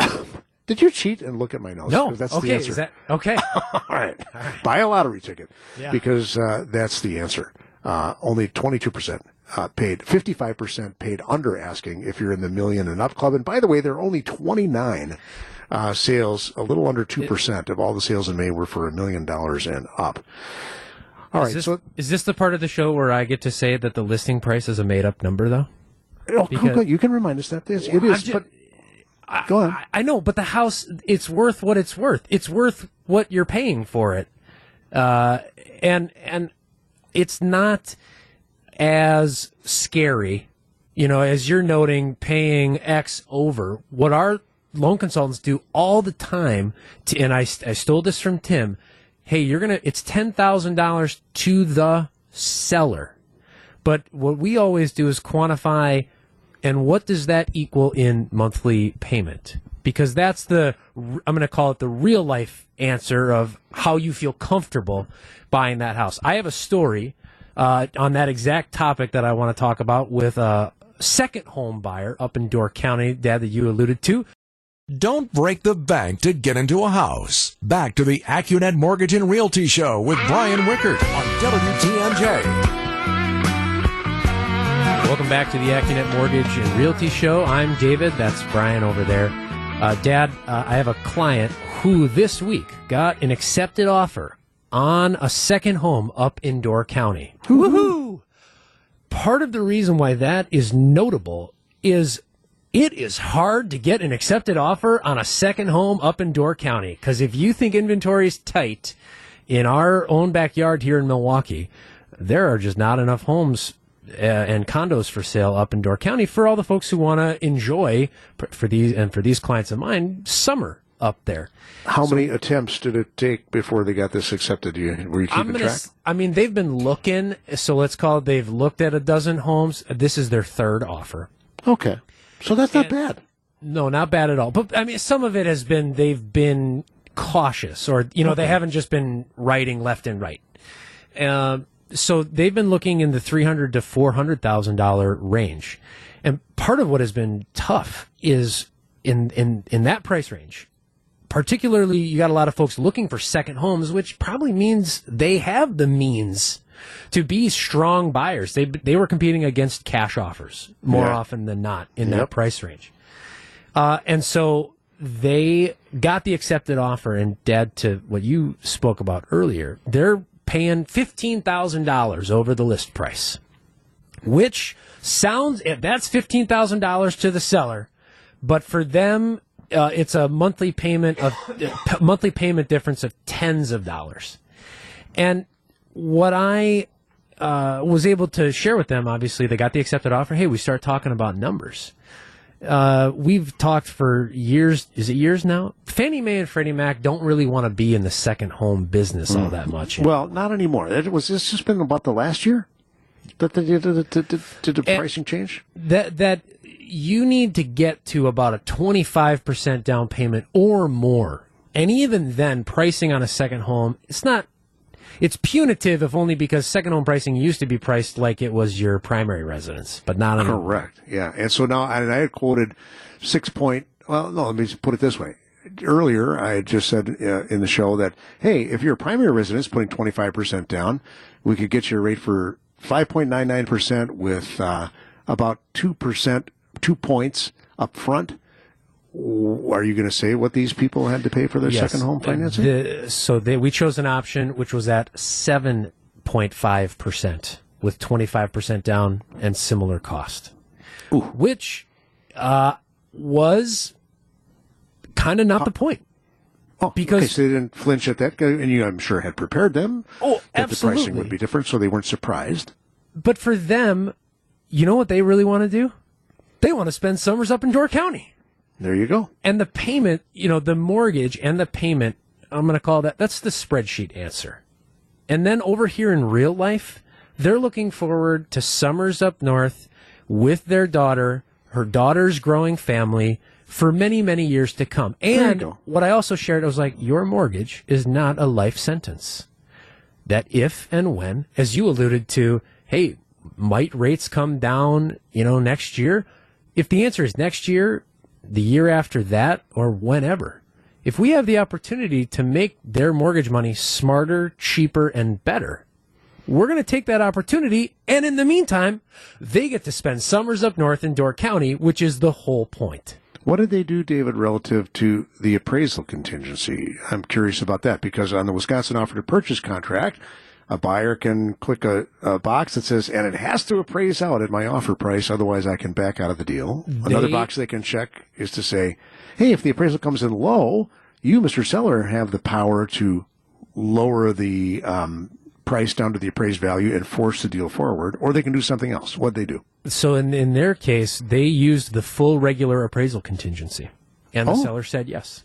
Did 0.66 0.82
you 0.82 0.90
cheat 0.90 1.22
and 1.22 1.38
look 1.38 1.54
at 1.54 1.60
my 1.60 1.74
notes? 1.74 1.92
No. 1.92 2.12
That's 2.12 2.34
okay. 2.34 2.48
the 2.48 2.54
answer. 2.54 2.70
Is 2.70 2.76
that 2.76 2.90
okay? 3.08 3.36
All, 3.72 3.82
right. 3.88 4.20
All 4.34 4.40
right. 4.40 4.62
Buy 4.64 4.78
a 4.78 4.88
lottery 4.88 5.20
ticket 5.20 5.48
yeah. 5.78 5.92
because 5.92 6.36
uh, 6.36 6.64
that's 6.66 7.02
the 7.02 7.20
answer. 7.20 7.52
Uh, 7.84 8.14
only 8.20 8.48
22% 8.48 9.20
uh, 9.56 9.68
paid, 9.68 10.00
55% 10.00 10.98
paid 10.98 11.22
under 11.28 11.56
asking 11.58 12.02
if 12.02 12.20
you're 12.20 12.32
in 12.32 12.40
the 12.40 12.48
million 12.48 12.88
and 12.88 13.00
up 13.00 13.14
club. 13.14 13.34
And 13.34 13.44
by 13.44 13.60
the 13.60 13.66
way, 13.66 13.80
there 13.80 13.94
are 13.94 14.00
only 14.00 14.22
29 14.22 15.16
uh, 15.70 15.94
sales, 15.94 16.52
a 16.56 16.62
little 16.62 16.86
under 16.86 17.04
2% 17.04 17.68
of 17.68 17.78
all 17.78 17.94
the 17.94 18.00
sales 18.00 18.28
in 18.28 18.36
May 18.36 18.50
were 18.50 18.66
for 18.66 18.88
a 18.88 18.92
million 18.92 19.24
dollars 19.24 19.66
and 19.66 19.86
up. 19.98 20.24
All 21.32 21.42
right. 21.42 21.48
Is 21.48 21.54
this, 21.54 21.64
so, 21.64 21.80
is 21.96 22.10
this 22.10 22.22
the 22.22 22.34
part 22.34 22.54
of 22.54 22.60
the 22.60 22.68
show 22.68 22.92
where 22.92 23.10
I 23.10 23.24
get 23.24 23.40
to 23.42 23.50
say 23.50 23.76
that 23.76 23.94
the 23.94 24.02
listing 24.02 24.40
price 24.40 24.68
is 24.68 24.78
a 24.78 24.84
made 24.84 25.04
up 25.04 25.22
number, 25.22 25.48
though? 25.48 25.66
Oh, 26.30 26.46
because, 26.46 26.86
you 26.86 26.96
can 26.96 27.12
remind 27.12 27.38
us 27.38 27.48
that 27.48 27.66
this, 27.66 27.86
it 27.86 28.02
is. 28.02 28.22
Just, 28.22 28.32
but 28.32 28.44
Go 29.46 29.58
on. 29.58 29.70
I, 29.70 29.86
I, 29.94 30.02
know, 30.02 30.20
but 30.20 30.36
the 30.36 30.42
house, 30.42 30.86
it's 31.04 31.28
worth 31.28 31.62
what 31.62 31.76
it's 31.76 31.96
worth. 31.96 32.22
It's 32.28 32.48
worth 32.48 32.88
what 33.06 33.30
you're 33.32 33.44
paying 33.44 33.84
for 33.84 34.14
it. 34.14 34.28
Uh, 34.92 35.40
and, 35.82 36.12
and 36.16 36.50
it's 37.12 37.40
not 37.40 37.96
as 38.78 39.52
scary, 39.62 40.48
you 40.94 41.08
know, 41.08 41.20
as 41.20 41.48
you're 41.48 41.62
noting 41.62 42.16
paying 42.16 42.80
X 42.80 43.22
over. 43.30 43.80
What 43.90 44.12
our 44.12 44.40
loan 44.72 44.98
consultants 44.98 45.38
do 45.38 45.62
all 45.72 46.02
the 46.02 46.12
time, 46.12 46.74
to, 47.06 47.18
and 47.18 47.32
I, 47.32 47.40
I 47.40 47.72
stole 47.72 48.02
this 48.02 48.20
from 48.20 48.38
Tim. 48.38 48.76
Hey, 49.22 49.40
you're 49.40 49.60
going 49.60 49.70
to, 49.70 49.86
it's 49.86 50.02
$10,000 50.02 51.20
to 51.34 51.64
the 51.64 52.08
seller. 52.30 53.16
But 53.82 54.02
what 54.10 54.38
we 54.38 54.56
always 54.56 54.92
do 54.92 55.08
is 55.08 55.20
quantify 55.20 56.06
and 56.62 56.86
what 56.86 57.04
does 57.04 57.26
that 57.26 57.50
equal 57.52 57.92
in 57.92 58.28
monthly 58.32 58.92
payment? 58.92 59.58
Because 59.82 60.14
that's 60.14 60.46
the, 60.46 60.74
I'm 60.96 61.20
going 61.34 61.40
to 61.40 61.48
call 61.48 61.70
it 61.70 61.78
the 61.78 61.88
real 61.88 62.24
life 62.24 62.66
answer 62.78 63.30
of 63.30 63.58
how 63.70 63.96
you 63.96 64.14
feel 64.14 64.32
comfortable 64.32 65.06
buying 65.50 65.78
that 65.78 65.96
house. 65.96 66.18
I 66.24 66.36
have 66.36 66.46
a 66.46 66.50
story 66.50 67.14
uh, 67.56 67.86
on 67.96 68.12
that 68.14 68.28
exact 68.28 68.72
topic 68.72 69.12
that 69.12 69.24
I 69.24 69.32
want 69.32 69.56
to 69.56 69.60
talk 69.60 69.80
about 69.80 70.10
with 70.10 70.38
a 70.38 70.72
second 71.00 71.46
home 71.46 71.80
buyer 71.80 72.16
up 72.18 72.36
in 72.36 72.48
Door 72.48 72.70
County, 72.70 73.14
Dad, 73.14 73.40
that 73.42 73.48
you 73.48 73.68
alluded 73.68 74.02
to. 74.02 74.24
Don't 74.98 75.32
break 75.32 75.62
the 75.62 75.74
bank 75.74 76.20
to 76.20 76.34
get 76.34 76.58
into 76.58 76.84
a 76.84 76.90
house. 76.90 77.56
Back 77.62 77.94
to 77.94 78.04
the 78.04 78.20
AccuNet 78.26 78.74
Mortgage 78.74 79.14
and 79.14 79.30
Realty 79.30 79.66
Show 79.66 80.00
with 80.00 80.18
Brian 80.26 80.60
Wickert 80.60 81.02
on 81.14 81.24
WTMJ. 81.40 82.44
Welcome 85.06 85.28
back 85.28 85.50
to 85.52 85.58
the 85.58 85.68
AccuNet 85.68 86.12
Mortgage 86.16 86.58
and 86.58 86.78
Realty 86.78 87.08
Show. 87.08 87.44
I'm 87.44 87.78
David. 87.78 88.12
That's 88.14 88.42
Brian 88.52 88.82
over 88.82 89.04
there. 89.04 89.30
Uh, 89.80 89.94
Dad, 90.02 90.30
uh, 90.46 90.64
I 90.66 90.76
have 90.76 90.88
a 90.88 90.94
client 91.02 91.52
who 91.80 92.08
this 92.08 92.42
week 92.42 92.66
got 92.88 93.22
an 93.22 93.30
accepted 93.30 93.86
offer 93.86 94.36
on 94.74 95.16
a 95.20 95.30
second 95.30 95.76
home 95.76 96.10
up 96.16 96.40
in 96.42 96.60
Door 96.60 96.84
County. 96.86 97.36
Woohoo! 97.44 98.22
Part 99.08 99.40
of 99.40 99.52
the 99.52 99.62
reason 99.62 99.96
why 99.96 100.14
that 100.14 100.48
is 100.50 100.72
notable 100.72 101.54
is 101.84 102.20
it 102.72 102.92
is 102.92 103.18
hard 103.18 103.70
to 103.70 103.78
get 103.78 104.02
an 104.02 104.10
accepted 104.10 104.56
offer 104.56 105.00
on 105.04 105.16
a 105.16 105.24
second 105.24 105.68
home 105.68 106.00
up 106.00 106.20
in 106.20 106.32
Door 106.32 106.56
County. 106.56 106.94
Because 106.94 107.20
if 107.20 107.36
you 107.36 107.52
think 107.52 107.72
inventory 107.76 108.26
is 108.26 108.36
tight 108.36 108.96
in 109.46 109.64
our 109.64 110.10
own 110.10 110.32
backyard 110.32 110.82
here 110.82 110.98
in 110.98 111.06
Milwaukee, 111.06 111.70
there 112.18 112.52
are 112.52 112.58
just 112.58 112.76
not 112.76 112.98
enough 112.98 113.22
homes 113.22 113.74
uh, 114.10 114.22
and 114.22 114.66
condos 114.66 115.08
for 115.08 115.22
sale 115.22 115.54
up 115.54 115.72
in 115.72 115.82
Door 115.82 115.98
County 115.98 116.26
for 116.26 116.48
all 116.48 116.56
the 116.56 116.64
folks 116.64 116.90
who 116.90 116.98
want 116.98 117.20
to 117.20 117.42
enjoy 117.46 118.08
for 118.50 118.66
these 118.66 118.92
and 118.92 119.12
for 119.12 119.22
these 119.22 119.38
clients 119.38 119.70
of 119.70 119.78
mine 119.78 120.26
summer 120.26 120.80
up 121.00 121.18
there. 121.24 121.48
How 121.86 122.06
so, 122.06 122.14
many 122.14 122.28
attempts 122.28 122.78
did 122.78 122.96
it 122.96 123.16
take 123.16 123.50
before 123.50 123.84
they 123.84 123.92
got 123.92 124.12
this 124.12 124.32
accepted? 124.32 124.76
You 124.76 125.06
were 125.08 125.22
you 125.22 125.28
keeping 125.28 125.54
track? 125.54 125.80
I 126.06 126.12
mean, 126.12 126.32
they've 126.32 126.52
been 126.52 126.76
looking. 126.78 127.36
So 127.54 127.76
let's 127.76 127.96
call 127.96 128.18
it. 128.18 128.24
They've 128.24 128.48
looked 128.48 128.80
at 128.80 128.94
a 128.94 129.00
dozen 129.00 129.38
homes. 129.38 129.84
This 129.88 130.16
is 130.16 130.30
their 130.30 130.44
third 130.44 130.82
offer. 130.82 131.28
Okay, 131.66 131.98
so 132.40 132.54
that's 132.54 132.74
not 132.74 132.86
and, 132.86 132.94
bad. 132.94 133.22
No, 133.60 133.88
not 133.88 134.10
bad 134.10 134.30
at 134.30 134.38
all. 134.38 134.50
But 134.50 134.76
I 134.76 134.84
mean, 134.84 134.98
some 134.98 135.24
of 135.24 135.36
it 135.36 135.46
has 135.46 135.64
been 135.64 135.94
they've 135.94 136.32
been 136.32 136.84
cautious, 137.14 137.88
or 137.88 138.08
you 138.14 138.24
know, 138.24 138.32
okay. 138.32 138.42
they 138.42 138.46
haven't 138.46 138.70
just 138.70 138.90
been 138.90 139.24
writing 139.36 139.82
left 139.82 140.06
and 140.06 140.20
right. 140.20 140.40
Um, 141.18 141.66
so 141.92 142.22
they've 142.22 142.54
been 142.54 142.70
looking 142.70 143.00
in 143.00 143.12
the 143.12 143.20
three 143.20 143.44
hundred 143.44 143.72
to 143.74 143.82
four 143.82 144.12
hundred 144.12 144.42
thousand 144.42 144.76
dollar 144.76 145.14
range, 145.14 145.78
and 146.22 146.40
part 146.56 146.80
of 146.80 146.88
what 146.88 147.00
has 147.00 147.12
been 147.12 147.46
tough 147.54 148.10
is 148.20 148.66
in 149.02 149.30
in 149.30 149.64
in 149.70 149.84
that 149.84 150.02
price 150.02 150.30
range. 150.32 150.68
Particularly, 151.34 151.98
you 151.98 152.16
got 152.16 152.30
a 152.30 152.32
lot 152.32 152.46
of 152.46 152.54
folks 152.54 152.78
looking 152.78 153.08
for 153.08 153.18
second 153.18 153.56
homes, 153.56 153.90
which 153.90 154.20
probably 154.20 154.52
means 154.52 155.02
they 155.08 155.38
have 155.38 155.78
the 155.78 155.88
means 155.88 156.60
to 157.10 157.24
be 157.24 157.48
strong 157.48 158.12
buyers. 158.12 158.54
They 158.54 158.66
they 158.66 158.94
were 158.94 159.08
competing 159.08 159.44
against 159.44 159.84
cash 159.84 160.16
offers 160.16 160.70
more 160.80 161.06
yeah. 161.06 161.16
often 161.16 161.46
than 161.46 161.60
not 161.60 161.88
in 161.96 162.10
yep. 162.10 162.18
that 162.20 162.30
price 162.30 162.62
range, 162.62 162.92
uh, 163.74 163.98
and 164.06 164.22
so 164.22 164.74
they 165.00 165.74
got 165.98 166.22
the 166.22 166.34
accepted 166.34 166.78
offer. 166.78 167.16
And 167.16 167.42
Dad, 167.44 167.74
to 167.76 168.00
what 168.06 168.22
you 168.22 168.54
spoke 168.62 169.00
about 169.00 169.24
earlier, 169.32 169.80
they're 169.88 170.22
paying 170.46 170.84
$15,000 170.84 172.30
over 172.30 172.54
the 172.54 172.64
list 172.64 172.94
price. 172.94 173.38
which 174.22 174.76
sounds 175.02 175.62
that's 175.80 176.08
fifteen 176.08 176.46
thousand 176.46 176.80
dollars 176.80 177.16
to 177.16 177.30
the 177.32 177.40
seller, 177.40 177.88
but 178.42 178.62
for 178.62 178.84
them, 178.84 179.40
uh, 179.74 179.90
it's 179.92 180.14
a 180.14 180.28
monthly 180.28 180.72
payment 180.72 181.18
of 181.18 181.32
uh, 181.48 181.76
p- 181.86 181.96
monthly 182.00 182.30
payment 182.30 182.68
difference 182.68 183.04
of 183.04 183.14
tens 183.26 183.70
of 183.70 183.84
dollars. 183.84 184.38
And 185.14 185.46
what 185.92 186.32
I 186.32 186.86
uh, 187.38 187.82
was 187.84 188.06
able 188.06 188.28
to 188.28 188.52
share 188.52 188.76
with 188.76 188.88
them, 188.88 189.06
obviously, 189.08 189.46
they 189.46 189.56
got 189.56 189.72
the 189.72 189.80
accepted 189.80 190.12
offer. 190.12 190.34
Hey, 190.34 190.46
we 190.46 190.58
start 190.58 190.82
talking 190.82 191.12
about 191.12 191.36
numbers. 191.36 191.92
Uh, 192.62 193.12
we've 193.14 193.56
talked 193.58 193.88
for 193.88 194.30
years. 194.32 194.86
Is 194.96 195.10
it 195.10 195.14
years 195.14 195.44
now? 195.44 195.74
Fannie 195.86 196.22
Mae 196.22 196.38
and 196.38 196.48
Freddie 196.48 196.72
Mac 196.72 197.02
don't 197.02 197.22
really 197.22 197.46
want 197.46 197.64
to 197.64 197.70
be 197.70 197.94
in 197.94 198.02
the 198.02 198.10
second 198.10 198.52
home 198.52 198.86
business 198.86 199.34
all 199.34 199.50
that 199.50 199.68
much. 199.68 199.98
Well, 199.98 200.28
not 200.28 200.50
anymore. 200.50 200.88
It 200.88 201.12
was 201.12 201.28
this 201.28 201.50
just 201.50 201.66
been 201.66 201.80
about 201.80 202.04
the 202.04 202.12
last 202.12 202.46
year 202.46 202.66
that 203.38 203.52
the 203.54 203.62
did, 203.62 203.82
the 203.82 204.84
And- 204.86 204.98
pricing 204.98 205.24
change? 205.24 205.64
that 205.76 206.16
that 206.18 206.42
you 206.62 207.24
need 207.24 207.54
to 207.54 207.64
get 207.64 208.04
to 208.04 208.26
about 208.26 208.52
a 208.54 208.58
25% 208.58 209.82
down 209.84 210.06
payment 210.08 210.44
or 210.52 210.86
more. 210.88 211.48
And 211.74 211.90
even 211.90 212.32
then 212.36 212.62
pricing 212.62 213.12
on 213.12 213.22
a 213.22 213.26
second 213.26 213.62
home, 213.62 213.96
it's 214.08 214.24
not 214.24 214.46
it's 215.20 215.36
punitive 215.36 216.02
if 216.02 216.14
only 216.14 216.34
because 216.34 216.66
second 216.66 216.92
home 216.92 217.04
pricing 217.04 217.36
used 217.36 217.60
to 217.60 217.66
be 217.66 217.78
priced 217.78 218.18
like 218.18 218.42
it 218.42 218.52
was 218.52 218.80
your 218.80 218.98
primary 218.98 219.44
residence, 219.44 220.02
but 220.04 220.18
not 220.18 220.38
anymore. 220.40 220.60
Correct. 220.60 221.00
Yeah. 221.08 221.32
And 221.36 221.50
so 221.52 221.66
now, 221.66 221.84
and 221.90 222.12
I 222.12 222.16
had 222.18 222.32
quoted 222.32 222.74
six 223.20 223.48
point. 223.48 223.86
Well, 224.08 224.30
no, 224.30 224.46
let 224.46 224.56
me 224.56 224.64
just 224.66 224.82
put 224.82 224.92
it 224.94 225.00
this 225.00 225.18
way. 225.18 225.36
Earlier, 225.82 226.38
I 226.38 226.54
had 226.56 226.66
just 226.66 226.88
said 226.88 227.16
uh, 227.22 227.44
in 227.44 227.60
the 227.60 227.66
show 227.66 227.96
that, 227.96 228.12
hey, 228.40 228.64
if 228.64 228.82
you're 228.82 228.94
a 228.94 228.98
primary 228.98 229.30
residence 229.32 229.66
putting 229.66 229.88
25% 229.88 230.68
down, 230.68 231.00
we 231.42 231.56
could 231.56 231.70
get 231.70 231.90
you 231.90 231.96
a 231.96 232.00
rate 232.00 232.18
for 232.18 232.58
5.99% 232.84 234.10
with 234.12 234.60
uh, 234.60 234.88
about 235.26 235.58
2%, 235.74 236.48
two 236.80 236.94
points 236.96 237.52
up 237.78 237.96
front. 237.96 238.38
Are 239.14 239.84
you 239.84 239.94
going 239.94 240.08
to 240.08 240.10
say 240.10 240.34
what 240.34 240.52
these 240.54 240.72
people 240.72 241.06
had 241.08 241.22
to 241.22 241.30
pay 241.30 241.46
for 241.46 241.60
their 241.60 241.70
Yes. 241.70 241.92
second 241.92 242.04
home 242.06 242.20
financing? 242.20 242.64
The- 242.64 243.08
so 243.10 243.38
they, 243.38 243.56
we 243.56 243.70
chose 243.70 243.96
an 243.98 244.06
option 244.06 244.56
which 244.56 244.72
was 244.74 244.88
at 244.88 245.12
7.5% 245.12 247.58
with 247.80 247.98
25% 247.98 248.82
down 248.82 249.22
and 249.40 249.56
similar 249.56 249.98
cost. 250.00 250.52
Which 251.10 251.86
uh, 252.34 252.74
was 253.12 253.94
kind 255.14 255.38
of 255.40 255.46
not 255.46 255.64
the 255.64 255.70
point. 255.70 256.04
Oh, 256.80 256.90
because- 256.90 257.22
okay, 257.22 257.26
so 257.26 257.42
they 257.42 257.48
didn't 257.48 257.74
flinch 257.74 258.08
at 258.08 258.18
that, 258.18 258.40
and 258.40 258.70
you, 258.70 258.84
I'm 258.84 258.98
sure, 258.98 259.20
had 259.20 259.36
prepared 259.36 259.74
them 259.74 260.04
Oh, 260.20 260.40
that 260.54 260.68
the 260.70 260.76
pricing 260.76 261.16
would 261.16 261.28
be 261.28 261.38
different, 261.38 261.66
so 261.66 261.78
they 261.78 261.88
weren't 261.88 262.04
surprised. 262.06 262.72
But 263.14 263.38
for 263.38 263.56
them, 263.56 264.14
you 264.68 264.86
know 264.86 264.96
what 264.96 265.08
they 265.08 265.22
really 265.22 265.44
want 265.44 265.62
to 265.62 265.68
do? 265.68 265.92
They 266.60 266.72
want 266.72 266.88
to 266.88 266.92
spend 266.92 267.20
summers 267.20 267.50
up 267.50 267.62
in 267.62 267.70
Door 267.72 267.88
County. 267.88 268.34
There 268.80 268.94
you 268.94 269.06
go. 269.06 269.30
And 269.44 269.60
the 269.60 269.66
payment, 269.66 270.22
you 270.32 270.48
know, 270.48 270.58
the 270.58 270.74
mortgage 270.74 271.38
and 271.38 271.60
the 271.60 271.66
payment, 271.66 272.16
I'm 272.50 272.66
going 272.66 272.74
to 272.74 272.80
call 272.80 273.02
that, 273.02 273.18
that's 273.18 273.38
the 273.38 273.50
spreadsheet 273.50 274.16
answer. 274.16 274.62
And 275.28 275.46
then 275.46 275.62
over 275.62 275.86
here 275.86 276.12
in 276.12 276.24
real 276.24 276.52
life, 276.54 277.02
they're 277.38 277.58
looking 277.58 277.90
forward 277.90 278.50
to 278.50 278.60
summers 278.60 279.22
up 279.22 279.42
north 279.42 279.88
with 280.28 280.64
their 280.64 280.86
daughter, 280.86 281.44
her 281.68 281.84
daughter's 281.84 282.38
growing 282.38 282.76
family 282.76 283.40
for 283.74 283.90
many, 283.90 284.22
many 284.22 284.44
years 284.44 284.72
to 284.72 284.86
come. 284.86 285.16
And 285.20 285.60
what 285.84 286.04
I 286.04 286.10
also 286.10 286.36
shared, 286.36 286.62
I 286.62 286.66
was 286.68 286.78
like, 286.78 286.94
your 286.96 287.24
mortgage 287.24 287.82
is 287.88 288.06
not 288.06 288.38
a 288.38 288.46
life 288.46 288.78
sentence. 288.78 289.48
That 290.24 290.46
if 290.48 290.86
and 290.92 291.16
when, 291.16 291.46
as 291.56 291.76
you 291.76 291.88
alluded 291.88 292.28
to, 292.28 292.62
hey, 292.86 293.16
might 293.56 293.92
rates 293.92 294.28
come 294.28 294.60
down, 294.60 295.18
you 295.32 295.42
know, 295.42 295.58
next 295.58 295.98
year? 295.98 296.24
If 296.76 296.88
the 296.88 297.04
answer 297.04 297.24
is 297.24 297.36
next 297.36 297.66
year, 297.66 298.04
the 298.44 298.62
year 298.62 298.86
after 298.86 299.24
that, 299.24 299.64
or 299.74 299.90
whenever, 299.90 300.62
if 301.02 301.18
we 301.18 301.30
have 301.30 301.46
the 301.46 301.58
opportunity 301.58 302.24
to 302.26 302.44
make 302.44 302.78
their 302.84 303.12
mortgage 303.12 303.50
money 303.50 303.74
smarter, 303.74 304.54
cheaper, 304.56 305.08
and 305.08 305.44
better, 305.44 305.84
we're 306.46 306.68
going 306.68 306.78
to 306.78 306.84
take 306.84 307.06
that 307.06 307.20
opportunity. 307.20 307.96
And 308.06 308.24
in 308.24 308.36
the 308.36 308.44
meantime, 308.44 309.00
they 309.40 309.68
get 309.68 309.82
to 309.82 309.90
spend 309.90 310.22
summers 310.22 310.62
up 310.62 310.78
north 310.78 311.02
in 311.02 311.12
Door 311.12 311.34
County, 311.34 311.74
which 311.74 312.00
is 312.00 312.20
the 312.20 312.30
whole 312.30 312.66
point. 312.66 313.16
What 313.44 313.56
did 313.56 313.70
they 313.70 313.82
do, 313.82 314.02
David, 314.02 314.36
relative 314.36 314.92
to 314.94 315.26
the 315.38 315.54
appraisal 315.54 316.02
contingency? 316.04 316.96
I'm 317.10 317.22
curious 317.22 317.60
about 317.60 317.82
that 317.82 318.00
because 318.00 318.32
on 318.32 318.46
the 318.46 318.52
Wisconsin 318.52 318.96
offer 318.96 319.14
to 319.14 319.22
purchase 319.22 319.60
contract, 319.60 320.18
a 320.70 320.78
buyer 320.78 321.14
can 321.14 321.52
click 321.54 321.84
a, 321.84 322.06
a 322.22 322.38
box 322.38 322.74
that 322.74 322.84
says, 322.84 323.10
and 323.10 323.26
it 323.26 323.34
has 323.34 323.64
to 323.66 323.76
appraise 323.76 324.22
out 324.22 324.40
at 324.40 324.48
my 324.48 324.66
offer 324.66 324.94
price, 324.94 325.30
otherwise 325.30 325.66
I 325.66 325.76
can 325.76 325.92
back 325.92 326.20
out 326.20 326.30
of 326.30 326.38
the 326.38 326.44
deal. 326.44 326.84
Another 327.04 327.28
box 327.32 327.54
they 327.54 327.66
can 327.66 327.82
check 327.82 328.28
is 328.36 328.50
to 328.52 328.62
say, 328.62 328.96
hey, 329.36 329.52
if 329.52 329.62
the 329.62 329.70
appraisal 329.70 329.98
comes 329.98 330.22
in 330.22 330.32
low, 330.32 330.88
you, 331.20 331.42
Mr. 331.42 331.66
Seller, 331.66 332.04
have 332.04 332.30
the 332.30 332.38
power 332.38 332.86
to 332.86 333.26
lower 333.74 334.32
the 334.32 334.82
um, 334.84 335.36
price 335.64 335.94
down 335.94 336.12
to 336.12 336.18
the 336.18 336.28
appraised 336.28 336.60
value 336.60 336.94
and 336.94 337.06
force 337.06 337.42
the 337.42 337.48
deal 337.48 337.68
forward, 337.68 338.16
or 338.20 338.32
they 338.32 338.42
can 338.42 338.52
do 338.52 338.60
something 338.60 338.92
else. 338.92 339.16
What'd 339.16 339.34
they 339.34 339.46
do? 339.46 339.64
So 339.86 340.14
in, 340.14 340.34
in 340.34 340.54
their 340.54 340.74
case, 340.74 341.18
they 341.20 341.44
used 341.44 341.92
the 341.94 342.02
full 342.02 342.38
regular 342.38 342.84
appraisal 342.84 343.20
contingency. 343.20 343.90
And 344.32 344.48
the 344.48 344.52
Oh. 344.52 344.62
seller 344.62 344.82
said 344.82 345.08
yes. 345.08 345.44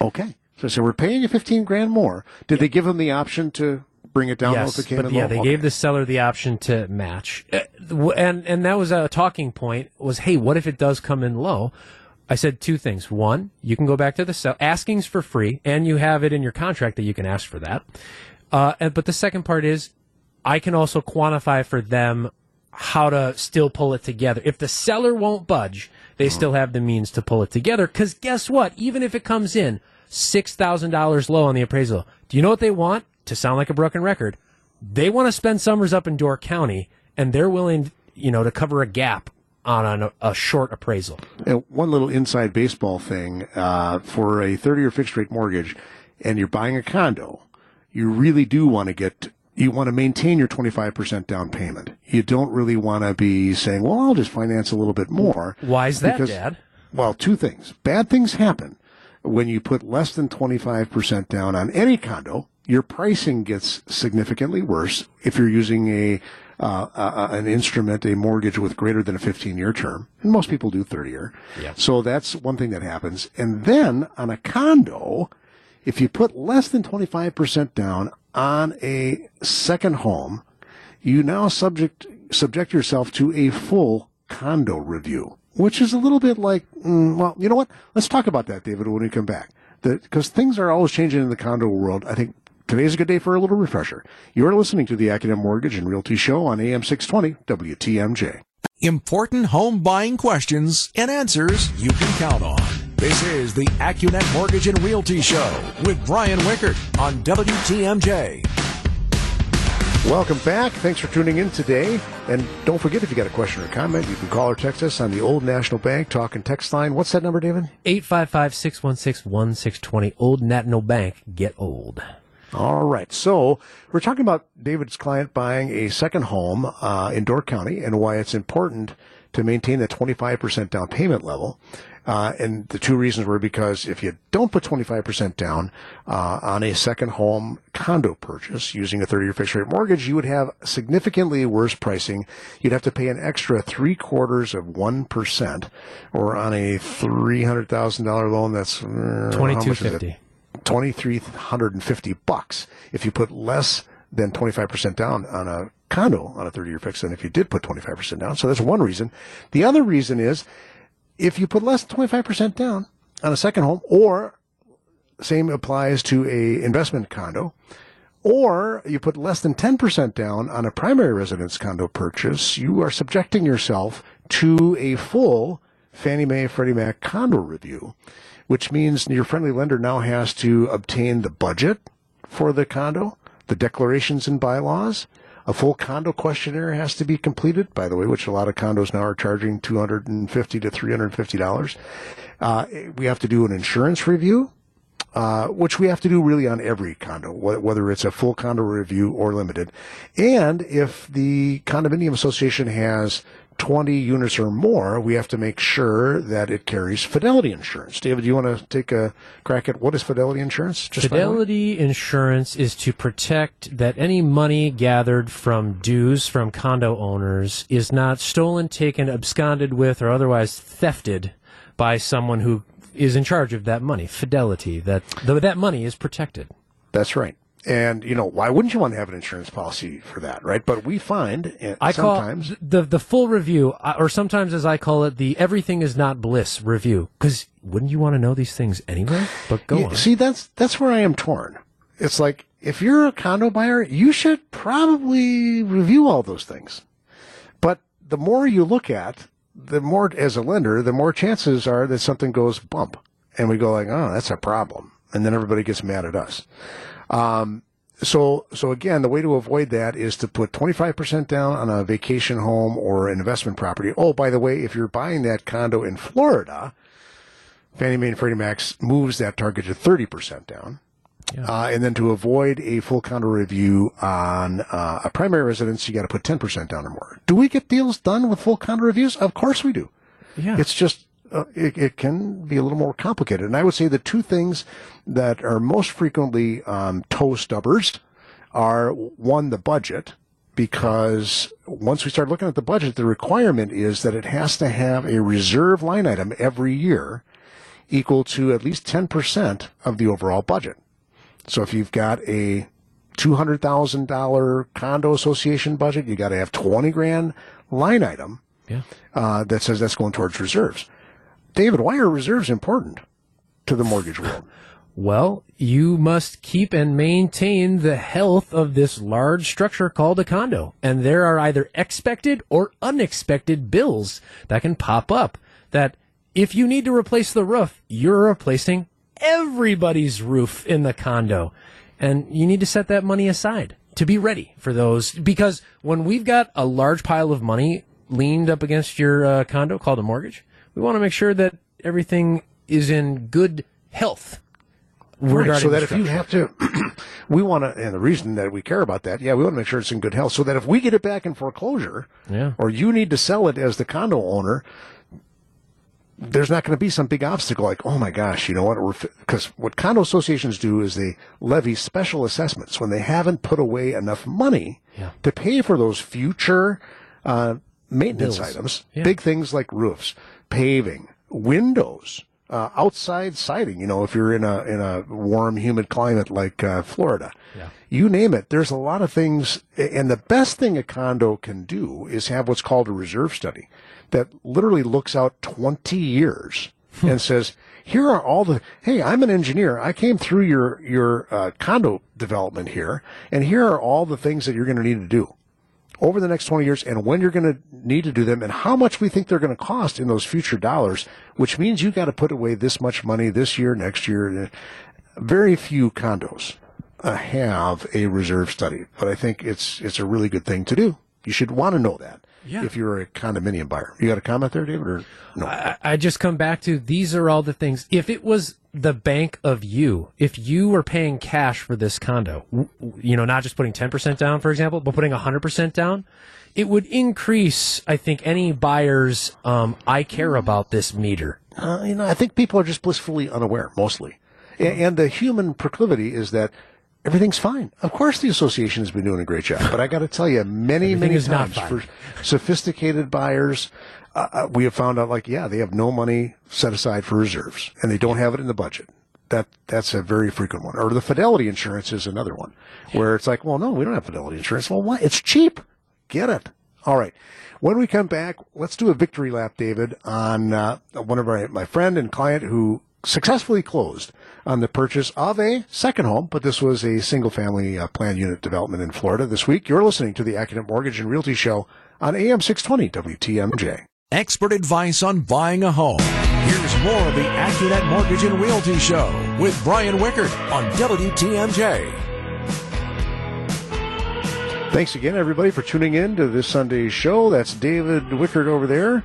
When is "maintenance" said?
367.90-368.38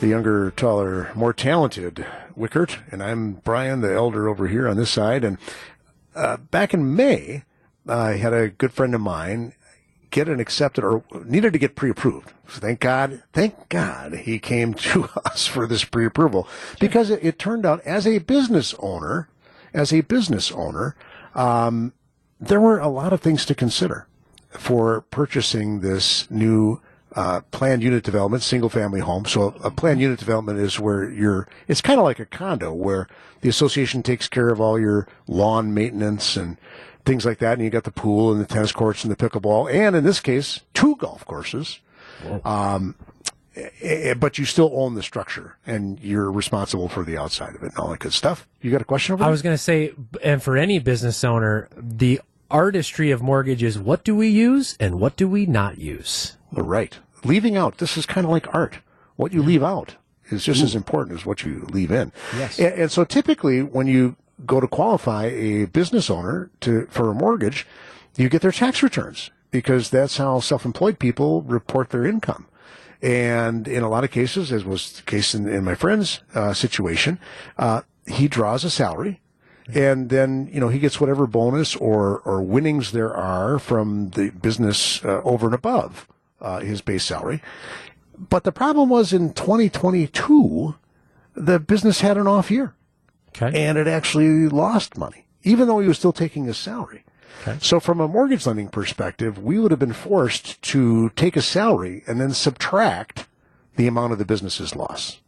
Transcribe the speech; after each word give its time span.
the 0.00 0.08
younger, 0.08 0.50
taller, 0.52 1.10
more 1.14 1.34
talented 1.34 2.06
Wickert, 2.40 2.78
and 2.90 3.02
I'm 3.02 3.34
Brian, 3.34 3.82
the 3.82 3.92
elder, 3.92 4.28
over 4.28 4.48
here 4.48 4.66
on 4.66 4.76
this 4.76 4.90
side. 4.90 5.24
And 5.24 5.36
uh, 6.14 6.38
back 6.38 6.72
in 6.72 6.96
May, 6.96 7.44
I 7.86 8.12
had 8.12 8.32
a 8.32 8.48
good 8.48 8.72
friend 8.72 8.94
of 8.94 9.00
mine 9.00 9.54
get 10.10 10.28
an 10.28 10.40
accepted 10.40 10.82
or 10.82 11.04
needed 11.24 11.52
to 11.52 11.58
get 11.58 11.76
pre-approved. 11.76 12.32
So 12.48 12.60
thank 12.60 12.80
God, 12.80 13.22
thank 13.32 13.68
God 13.68 14.14
he 14.14 14.38
came 14.38 14.74
to 14.90 15.08
us 15.24 15.46
for 15.46 15.66
this 15.66 15.84
pre-approval 15.84 16.48
because 16.80 17.10
it, 17.10 17.20
it 17.22 17.38
turned 17.38 17.64
out 17.64 17.80
as 17.82 18.06
a 18.06 18.18
business 18.18 18.74
owner, 18.78 19.28
as 19.72 19.92
a 19.92 20.00
business 20.00 20.50
owner, 20.50 20.96
um, 21.34 21.92
there 22.40 22.60
were 22.60 22.78
a 22.78 22.88
lot 22.88 23.12
of 23.12 23.20
things 23.20 23.44
to 23.44 23.54
consider 23.54 24.06
for 24.50 25.02
purchasing 25.02 25.80
this 25.80 26.28
new 26.30 26.80
uh, 27.16 27.40
planned 27.50 27.82
unit 27.82 28.04
development, 28.04 28.42
single 28.42 28.68
family 28.68 29.00
home. 29.00 29.24
So 29.24 29.54
a 29.62 29.70
planned 29.70 30.00
unit 30.00 30.18
development 30.18 30.58
is 30.58 30.78
where 30.78 31.10
you're, 31.10 31.48
it's 31.68 31.80
kind 31.80 31.98
of 31.98 32.04
like 32.04 32.18
a 32.18 32.26
condo 32.26 32.72
where 32.72 33.08
the 33.40 33.48
association 33.48 34.02
takes 34.02 34.28
care 34.28 34.50
of 34.50 34.60
all 34.60 34.78
your 34.78 35.06
lawn 35.26 35.74
maintenance 35.74 36.36
and 36.36 36.56
things 37.04 37.24
like 37.24 37.38
that. 37.38 37.54
And 37.54 37.62
you 37.62 37.70
got 37.70 37.84
the 37.84 37.90
pool 37.90 38.32
and 38.32 38.40
the 38.40 38.46
tennis 38.46 38.72
courts 38.72 39.04
and 39.04 39.10
the 39.10 39.16
pickleball. 39.16 39.72
And 39.72 39.96
in 39.96 40.04
this 40.04 40.20
case, 40.20 40.60
two 40.74 40.96
golf 40.96 41.24
courses. 41.24 41.80
Um, 42.44 42.96
eh, 43.56 44.14
but 44.14 44.38
you 44.38 44.44
still 44.44 44.70
own 44.74 44.94
the 44.94 45.02
structure 45.02 45.56
and 45.66 45.98
you're 46.00 46.30
responsible 46.30 46.88
for 46.88 47.02
the 47.02 47.16
outside 47.16 47.54
of 47.54 47.62
it 47.62 47.70
and 47.70 47.78
all 47.78 47.88
that 47.90 48.00
good 48.00 48.12
stuff. 48.12 48.46
You 48.60 48.70
got 48.70 48.82
a 48.82 48.84
question 48.84 49.14
over 49.14 49.24
I 49.24 49.30
was 49.30 49.42
going 49.42 49.54
to 49.54 49.62
say, 49.62 49.92
and 50.22 50.42
for 50.42 50.56
any 50.56 50.78
business 50.78 51.24
owner, 51.24 51.68
the 51.76 52.20
artistry 52.50 53.10
of 53.10 53.22
mortgage 53.22 53.62
is 53.62 53.78
what 53.78 54.04
do 54.04 54.14
we 54.14 54.28
use 54.28 54.76
and 54.80 55.00
what 55.00 55.16
do 55.16 55.28
we 55.28 55.46
not 55.46 55.78
use? 55.78 56.36
Right. 56.52 56.98
Leaving 57.24 57.56
out, 57.56 57.78
this 57.78 57.96
is 57.96 58.06
kind 58.06 58.24
of 58.24 58.30
like 58.30 58.52
art. 58.54 58.78
What 59.16 59.32
you 59.32 59.42
leave 59.42 59.62
out 59.62 59.96
is 60.30 60.44
just 60.44 60.62
as 60.62 60.74
important 60.74 61.18
as 61.18 61.26
what 61.26 61.44
you 61.44 61.66
leave 61.70 61.90
in. 61.90 62.12
Yes. 62.36 62.58
And, 62.58 62.74
and 62.74 62.92
so 62.92 63.04
typically 63.04 63.62
when 63.62 63.86
you 63.86 64.16
go 64.46 64.60
to 64.60 64.66
qualify 64.66 65.26
a 65.26 65.66
business 65.66 66.08
owner 66.08 66.50
to, 66.60 66.86
for 66.86 67.10
a 67.10 67.14
mortgage, 67.14 67.66
you 68.16 68.28
get 68.28 68.42
their 68.42 68.52
tax 68.52 68.82
returns 68.82 69.30
because 69.50 69.90
that's 69.90 70.16
how 70.16 70.40
self-employed 70.40 70.98
people 70.98 71.42
report 71.42 71.90
their 71.90 72.06
income. 72.06 72.46
And 73.02 73.66
in 73.66 73.82
a 73.82 73.88
lot 73.88 74.04
of 74.04 74.10
cases, 74.10 74.52
as 74.52 74.64
was 74.64 74.92
the 74.92 75.02
case 75.02 75.34
in, 75.34 75.48
in 75.48 75.64
my 75.64 75.74
friend's 75.74 76.20
uh, 76.34 76.52
situation, 76.52 77.18
uh, 77.58 77.82
he 78.06 78.28
draws 78.28 78.64
a 78.64 78.70
salary 78.70 79.20
and 79.74 80.08
then 80.08 80.48
you 80.52 80.60
know 80.60 80.68
he 80.68 80.78
gets 80.78 81.00
whatever 81.00 81.26
bonus 81.26 81.76
or 81.76 82.18
or 82.20 82.42
winnings 82.42 82.92
there 82.92 83.14
are 83.14 83.58
from 83.58 84.10
the 84.10 84.30
business 84.30 85.04
uh, 85.04 85.20
over 85.22 85.46
and 85.46 85.54
above 85.54 86.08
uh, 86.40 86.60
his 86.60 86.80
base 86.80 87.04
salary. 87.04 87.42
But 88.18 88.44
the 88.44 88.52
problem 88.52 88.88
was 88.88 89.12
in 89.12 89.32
2022, 89.32 90.74
the 91.34 91.58
business 91.58 92.00
had 92.00 92.16
an 92.18 92.26
off 92.26 92.50
year 92.50 92.74
Okay. 93.30 93.64
and 93.66 93.78
it 93.78 93.86
actually 93.86 94.48
lost 94.48 94.98
money, 94.98 95.26
even 95.42 95.68
though 95.68 95.80
he 95.80 95.88
was 95.88 95.98
still 95.98 96.12
taking 96.12 96.44
his 96.44 96.58
salary. 96.58 97.04
So, 97.60 97.80
from 97.80 98.00
a 98.00 98.08
mortgage 98.08 98.44
lending 98.46 98.68
perspective, 98.68 99.42
we 99.42 99.58
would 99.58 99.70
have 99.70 99.80
been 99.80 99.94
forced 99.94 100.60
to 100.62 101.08
take 101.10 101.36
a 101.36 101.40
salary 101.42 102.02
and 102.06 102.20
then 102.20 102.32
subtract 102.34 103.26
the 103.76 103.86
amount 103.86 104.12
of 104.12 104.18
the 104.18 104.26
business's 104.26 104.76
loss. 104.76 105.20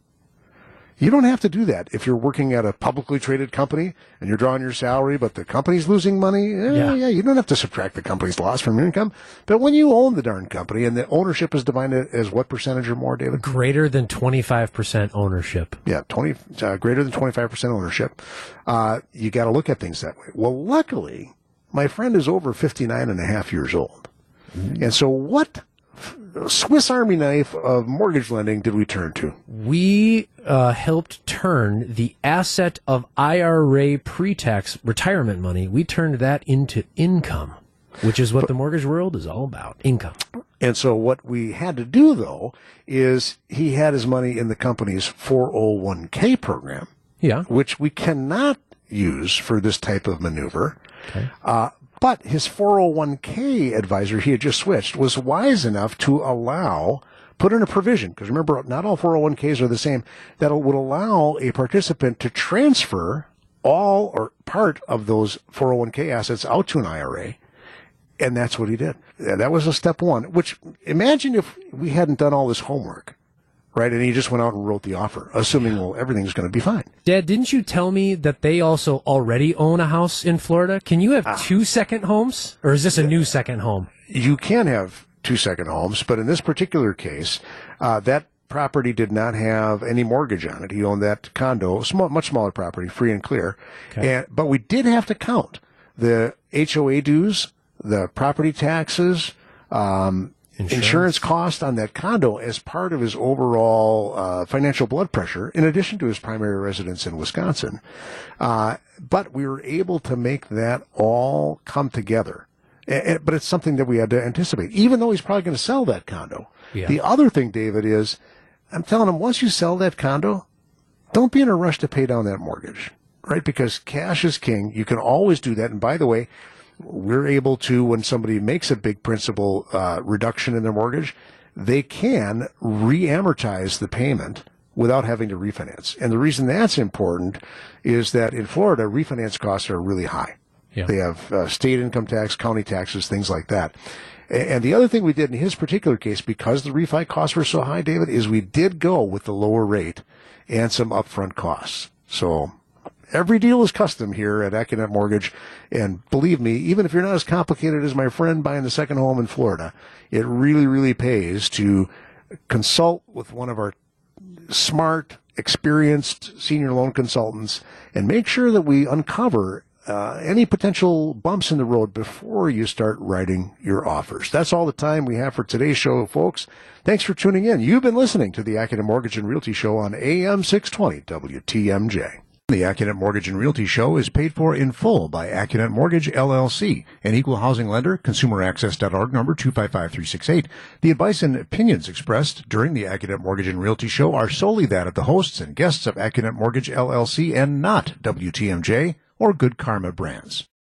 You 0.99 1.09
don't 1.09 1.23
have 1.23 1.39
to 1.41 1.49
do 1.49 1.65
that 1.65 1.89
if 1.91 2.05
you're 2.05 2.15
working 2.15 2.53
at 2.53 2.65
a 2.65 2.71
publicly 2.73 3.19
traded 3.19 3.51
company 3.51 3.93
and 4.21 4.27
you're 4.29 4.37
drawing 4.37 4.61
your 4.61 4.71
salary, 4.73 5.17
but 5.17 5.33
the 5.33 5.43
company's 5.43 5.87
losing 5.87 6.19
money. 6.19 6.53
eh, 6.53 6.71
Yeah. 6.73 6.93
yeah, 6.93 7.07
you 7.07 7.21
don't 7.23 7.35
have 7.35 7.47
to 7.47 7.55
subtract 7.55 7.95
the 7.95 8.01
company's 8.01 8.39
loss 8.39 8.61
from 8.61 8.77
your 8.77 8.85
income. 8.85 9.11
But 9.45 9.57
when 9.59 9.73
you 9.73 9.91
own 9.91 10.15
the 10.15 10.21
darn 10.21 10.45
company 10.45 10.85
and 10.85 10.95
the 10.95 11.07
ownership 11.07 11.53
is 11.55 11.63
divided 11.63 12.07
as 12.13 12.31
what 12.31 12.47
percentage 12.47 12.87
or 12.87 12.95
more, 12.95 13.17
David? 13.17 13.41
Greater 13.41 13.89
than 13.89 14.07
25% 14.07 15.11
ownership. 15.13 15.75
Yeah, 15.85 16.03
20, 16.09 16.35
uh, 16.61 16.77
greater 16.77 17.03
than 17.03 17.11
25% 17.11 17.69
ownership. 17.71 18.21
Uh, 18.67 18.99
you 19.11 19.31
got 19.31 19.45
to 19.45 19.51
look 19.51 19.69
at 19.69 19.79
things 19.79 20.01
that 20.01 20.17
way. 20.17 20.27
Well, 20.33 20.63
luckily, 20.63 21.33
my 21.71 21.87
friend 21.87 22.15
is 22.15 22.27
over 22.27 22.53
59 22.53 23.09
and 23.09 23.19
a 23.19 23.25
half 23.25 23.51
years 23.51 23.73
old. 23.73 24.07
And 24.55 24.93
so 24.93 25.09
what 25.09 25.61
Swiss 26.47 26.89
Army 26.89 27.15
knife 27.15 27.53
of 27.55 27.87
mortgage 27.87 28.31
lending 28.31 28.61
did 28.61 28.73
we 28.73 28.85
turn 28.85 29.13
to? 29.13 29.33
We 29.47 30.27
uh, 30.45 30.71
helped 30.73 31.25
turn 31.27 31.93
the 31.93 32.15
asset 32.23 32.79
of 32.87 33.05
IRA 33.17 33.99
pre-tax 33.99 34.77
retirement 34.83 35.39
money. 35.39 35.67
We 35.67 35.83
turned 35.83 36.15
that 36.19 36.43
into 36.45 36.83
income, 36.95 37.53
which 38.01 38.19
is 38.19 38.33
what 38.33 38.47
the 38.47 38.53
mortgage 38.53 38.85
world 38.85 39.15
is 39.15 39.27
all 39.27 39.43
about. 39.43 39.77
Income. 39.83 40.15
And 40.59 40.75
so 40.75 40.95
what 40.95 41.23
we 41.25 41.51
had 41.51 41.77
to 41.77 41.85
do 41.85 42.15
though 42.15 42.53
is 42.87 43.37
he 43.49 43.73
had 43.73 43.93
his 43.93 44.07
money 44.07 44.37
in 44.39 44.47
the 44.47 44.55
company's 44.55 45.03
401k 45.05 46.39
program, 46.41 46.87
Yeah. 47.19 47.43
which 47.43 47.79
we 47.79 47.89
cannot 47.89 48.57
use 48.89 49.35
for 49.35 49.59
this 49.61 49.77
type 49.77 50.07
of 50.07 50.19
maneuver. 50.21 50.77
Okay. 51.09 51.29
Uh, 51.43 51.69
but 52.03 52.21
his 52.23 52.49
401k 52.49 53.73
advisor, 53.77 54.19
he 54.19 54.31
had 54.31 54.41
just 54.41 54.59
switched, 54.59 54.97
was 54.97 55.17
wise 55.17 55.63
enough 55.63 55.97
to 55.99 56.17
allow, 56.17 56.99
put 57.37 57.53
in 57.53 57.61
a 57.61 57.65
provision, 57.65 58.09
because 58.09 58.27
remember, 58.27 58.61
not 58.67 58.83
all 58.83 58.97
401ks 58.97 59.61
are 59.61 59.69
the 59.69 59.77
same, 59.77 60.03
that 60.39 60.53
would 60.53 60.75
allow 60.75 61.37
a 61.39 61.53
participant 61.53 62.19
to 62.19 62.29
transfer 62.29 63.27
all 63.63 64.11
or 64.13 64.33
part 64.43 64.81
of 64.85 65.05
those 65.05 65.39
401k 65.53 66.09
assets 66.09 66.43
out 66.43 66.67
to 66.67 66.79
an 66.79 66.85
IRA. 66.85 67.35
And 68.19 68.35
that's 68.35 68.59
what 68.59 68.67
he 68.67 68.75
did. 68.75 68.97
That 69.17 69.53
was 69.53 69.65
a 69.65 69.71
step 69.71 70.01
one, 70.01 70.33
which 70.33 70.59
imagine 70.81 71.35
if 71.35 71.57
we 71.71 71.91
hadn't 71.91 72.19
done 72.19 72.33
all 72.33 72.49
this 72.49 72.59
homework, 72.59 73.17
right? 73.75 73.91
And 73.91 74.01
he 74.01 74.11
just 74.11 74.31
went 74.31 74.41
out 74.41 74.53
and 74.53 74.65
wrote 74.67 74.83
the 74.83 74.93
offer, 74.93 75.29
assuming, 75.33 75.77
well, 75.77 75.95
everything's 75.95 76.33
going 76.33 76.47
to 76.47 76.51
be 76.51 76.59
fine. 76.59 76.83
Dad, 77.05 77.25
didn't 77.25 77.51
you 77.51 77.61
tell 77.61 77.91
me 77.91 78.15
that 78.15 78.41
they 78.41 78.61
also 78.61 78.97
already 79.07 79.55
own 79.55 79.79
a 79.79 79.87
house 79.87 80.23
in 80.23 80.37
Florida? 80.37 80.79
Can 80.79 80.99
you 81.01 81.11
have 81.11 81.41
two 81.41 81.63
second 81.65 82.03
homes? 82.03 82.57
Or 82.63 82.73
is 82.73 82.83
this 82.83 82.97
a 82.97 83.03
new 83.03 83.23
second 83.23 83.59
home? 83.59 83.89
you 84.07 84.37
can 84.37 84.67
have 84.67 85.07
two 85.23 85.37
second 85.37 85.67
homes, 85.67 86.03
but 86.03 86.19
in 86.19 86.27
this 86.27 86.41
particular 86.41 86.93
case, 86.93 87.39
uh, 87.79 87.99
that 88.01 88.27
property 88.49 88.93
did 88.93 89.11
not 89.11 89.33
have 89.33 89.81
any 89.81 90.03
mortgage 90.03 90.45
on 90.45 90.63
it. 90.63 90.71
He 90.71 90.83
owned 90.83 91.01
that 91.01 91.33
condo, 91.33 91.81
small, 91.81 92.09
much 92.09 92.29
smaller 92.29 92.51
property, 92.51 92.87
free 92.87 93.11
and 93.11 93.23
clear. 93.23 93.57
And, 93.95 94.27
but 94.29 94.45
we 94.45 94.59
did 94.59 94.85
have 94.85 95.07
to 95.07 95.15
count 95.15 95.59
the 95.97 96.35
HOA 96.53 97.01
dues, 97.01 97.53
the 97.83 98.07
property 98.09 98.53
taxes, 98.53 99.31
um, 99.71 100.35
insurance. 100.57 101.19
cost 101.19 101.63
on 101.63 101.75
that 101.75 101.93
condo 101.93 102.37
as 102.37 102.59
part 102.59 102.93
of 102.93 103.01
his 103.01 103.15
overall 103.15 104.13
uh, 104.15 104.45
financial 104.45 104.87
blood 104.87 105.11
pressure, 105.11 105.49
in 105.49 105.63
addition 105.63 105.97
to 105.99 106.05
his 106.05 106.19
primary 106.19 106.57
residence 106.57 107.07
in 107.07 107.17
Wisconsin. 107.17 107.81
Uh, 108.39 108.77
but 108.99 109.33
we 109.33 109.47
were 109.47 109.61
able 109.63 109.99
to 109.99 110.15
make 110.15 110.49
that 110.49 110.83
all 110.93 111.59
come 111.65 111.89
together 111.89 112.47
A- 112.87 113.15
a- 113.15 113.19
but 113.19 113.33
it's 113.33 113.45
something 113.47 113.77
that 113.77 113.85
we 113.85 113.97
had 113.97 114.09
to 114.11 114.23
anticipate, 114.23 114.71
even 114.71 114.99
though 114.99 115.11
he's 115.11 115.21
probably 115.21 115.41
going 115.43 115.55
to 115.57 115.61
sell 115.61 115.85
that 115.85 116.05
condo. 116.05 116.49
Yeah. 116.73 116.87
The 116.87 117.01
other 117.01 117.29
thing, 117.29 117.51
David, 117.51 117.85
is 117.85 118.17
I'm 118.71 118.83
telling 118.83 119.07
him 119.09 119.19
once 119.19 119.41
you 119.41 119.49
sell 119.49 119.77
that 119.77 119.97
condo, 119.97 120.45
don't 121.13 121.31
be 121.31 121.41
in 121.41 121.47
a 121.49 121.55
rush 121.55 121.77
to 121.79 121.87
pay 121.87 122.05
down 122.05 122.25
that 122.25 122.39
mortgage, 122.39 122.91
right? 123.23 123.43
Because 123.43 123.79
cash 123.79 124.25
is 124.25 124.37
king. 124.37 124.71
You 124.73 124.83
can 124.85 124.97
always 124.97 125.39
do 125.39 125.53
that. 125.55 125.69
And 125.71 125.79
by 125.79 125.97
the 125.97 126.07
way, 126.07 126.27
we're 126.83 127.27
able 127.27 127.57
to, 127.57 127.83
when 127.83 128.03
somebody 128.03 128.39
makes 128.39 128.71
a 128.71 128.75
big 128.75 129.03
principal 129.03 129.67
uh, 129.73 130.01
reduction 130.03 130.55
in 130.55 130.63
their 130.63 130.73
mortgage, 130.73 131.15
they 131.55 131.83
can 131.83 132.47
re-amortize 132.61 133.79
the 133.79 133.87
payment 133.87 134.43
without 134.75 135.05
having 135.05 135.29
to 135.29 135.37
refinance. 135.37 135.95
And 136.01 136.11
the 136.11 136.17
reason 136.17 136.47
that's 136.47 136.77
important 136.77 137.37
is 137.83 138.11
that 138.11 138.33
in 138.33 138.47
Florida, 138.47 138.83
refinance 138.83 139.39
costs 139.39 139.69
are 139.69 139.81
really 139.81 140.05
high. 140.05 140.37
Yeah. 140.73 140.85
They 140.85 140.97
have 140.97 141.31
uh, 141.31 141.47
state 141.47 141.79
income 141.79 142.07
tax, 142.07 142.35
county 142.35 142.63
taxes, 142.63 143.07
things 143.07 143.29
like 143.29 143.47
that. 143.47 143.75
And 144.29 144.63
the 144.63 144.73
other 144.73 144.87
thing 144.87 145.03
we 145.03 145.13
did 145.13 145.31
in 145.31 145.37
his 145.37 145.53
particular 145.53 145.97
case, 145.97 146.21
because 146.21 146.63
the 146.63 146.71
refi 146.71 147.07
costs 147.07 147.35
were 147.35 147.43
so 147.43 147.61
high, 147.61 147.83
David, 147.83 148.09
is 148.09 148.27
we 148.27 148.41
did 148.41 148.79
go 148.79 149.03
with 149.03 149.25
the 149.25 149.33
lower 149.33 149.65
rate 149.65 150.01
and 150.47 150.71
some 150.71 150.89
upfront 150.89 151.35
costs. 151.35 151.91
So 152.07 152.53
every 153.13 153.39
deal 153.39 153.63
is 153.63 153.71
custom 153.71 154.13
here 154.13 154.41
at 154.43 154.53
Accunet 154.53 154.89
Mortgage. 154.89 155.31
And 155.71 156.07
believe 156.09 156.39
me, 156.39 156.55
even 156.55 156.85
if 156.85 156.93
you're 156.93 157.03
not 157.03 157.15
as 157.15 157.23
complicated 157.23 157.83
as 157.83 157.95
my 157.95 158.09
friend 158.09 158.43
buying 158.43 158.63
the 158.63 158.71
second 158.71 158.97
home 158.97 159.19
in 159.19 159.27
Florida, 159.27 159.73
it 160.11 160.25
really, 160.25 160.67
really 160.67 160.93
pays 160.93 161.49
to 161.49 161.89
consult 162.47 163.03
with 163.07 163.31
one 163.31 163.49
of 163.49 163.59
our 163.59 163.73
smart, 164.49 165.17
experienced 165.37 166.39
senior 166.39 166.73
loan 166.73 166.91
consultants 166.91 167.61
and 167.93 168.07
make 168.07 168.27
sure 168.27 168.51
that 168.51 168.61
we 168.61 168.87
uncover 168.87 169.63
uh, 169.87 170.19
any 170.23 170.45
potential 170.45 171.13
bumps 171.13 171.51
in 171.51 171.57
the 171.57 171.65
road 171.65 171.93
before 171.93 172.49
you 172.49 172.65
start 172.65 172.97
writing 172.99 173.55
your 173.61 173.87
offers. 173.87 174.31
That's 174.31 174.53
all 174.53 174.65
the 174.65 174.71
time 174.71 175.05
we 175.05 175.15
have 175.15 175.33
for 175.33 175.43
today's 175.43 175.77
show, 175.77 176.05
folks. 176.05 176.47
Thanks 176.85 177.03
for 177.03 177.13
tuning 177.13 177.45
in. 177.45 177.59
You've 177.59 177.83
been 177.83 177.95
listening 177.95 178.31
to 178.33 178.43
the 178.43 178.55
Accunet 178.55 178.85
Mortgage 178.85 179.17
and 179.17 179.27
Realty 179.27 179.51
Show 179.53 179.77
on 179.77 179.93
AM 179.93 180.43
620 180.43 181.01
WTMJ. 181.01 182.22
The 182.49 182.63
Accunet 182.63 182.95
Mortgage 182.95 183.29
and 183.29 183.39
Realty 183.39 183.65
Show 183.65 183.95
is 183.95 184.09
paid 184.09 184.33
for 184.33 184.53
in 184.53 184.73
full 184.73 185.07
by 185.07 185.29
Accunet 185.29 185.71
Mortgage 185.71 186.11
LLC, 186.11 186.83
an 187.01 187.15
equal 187.15 187.37
housing 187.37 187.69
lender, 187.69 187.97
consumeraccess.org 187.97 189.13
number 189.13 189.33
255368. 189.33 190.49
The 190.81 190.91
advice 190.91 191.23
and 191.23 191.37
opinions 191.37 191.87
expressed 191.87 192.49
during 192.49 192.73
the 192.73 192.83
Accunet 192.83 193.21
Mortgage 193.21 193.47
and 193.47 193.61
Realty 193.61 193.87
Show 193.87 194.13
are 194.13 194.29
solely 194.29 194.65
that 194.65 194.87
of 194.87 194.93
the 194.93 195.03
hosts 195.03 195.39
and 195.39 195.55
guests 195.55 195.87
of 195.87 195.95
Accunet 195.95 196.33
Mortgage 196.33 196.69
LLC 196.69 197.33
and 197.33 197.61
not 197.61 197.93
WTMJ 198.03 198.95
or 199.17 199.33
Good 199.33 199.57
Karma 199.57 199.93
Brands. 199.93 200.45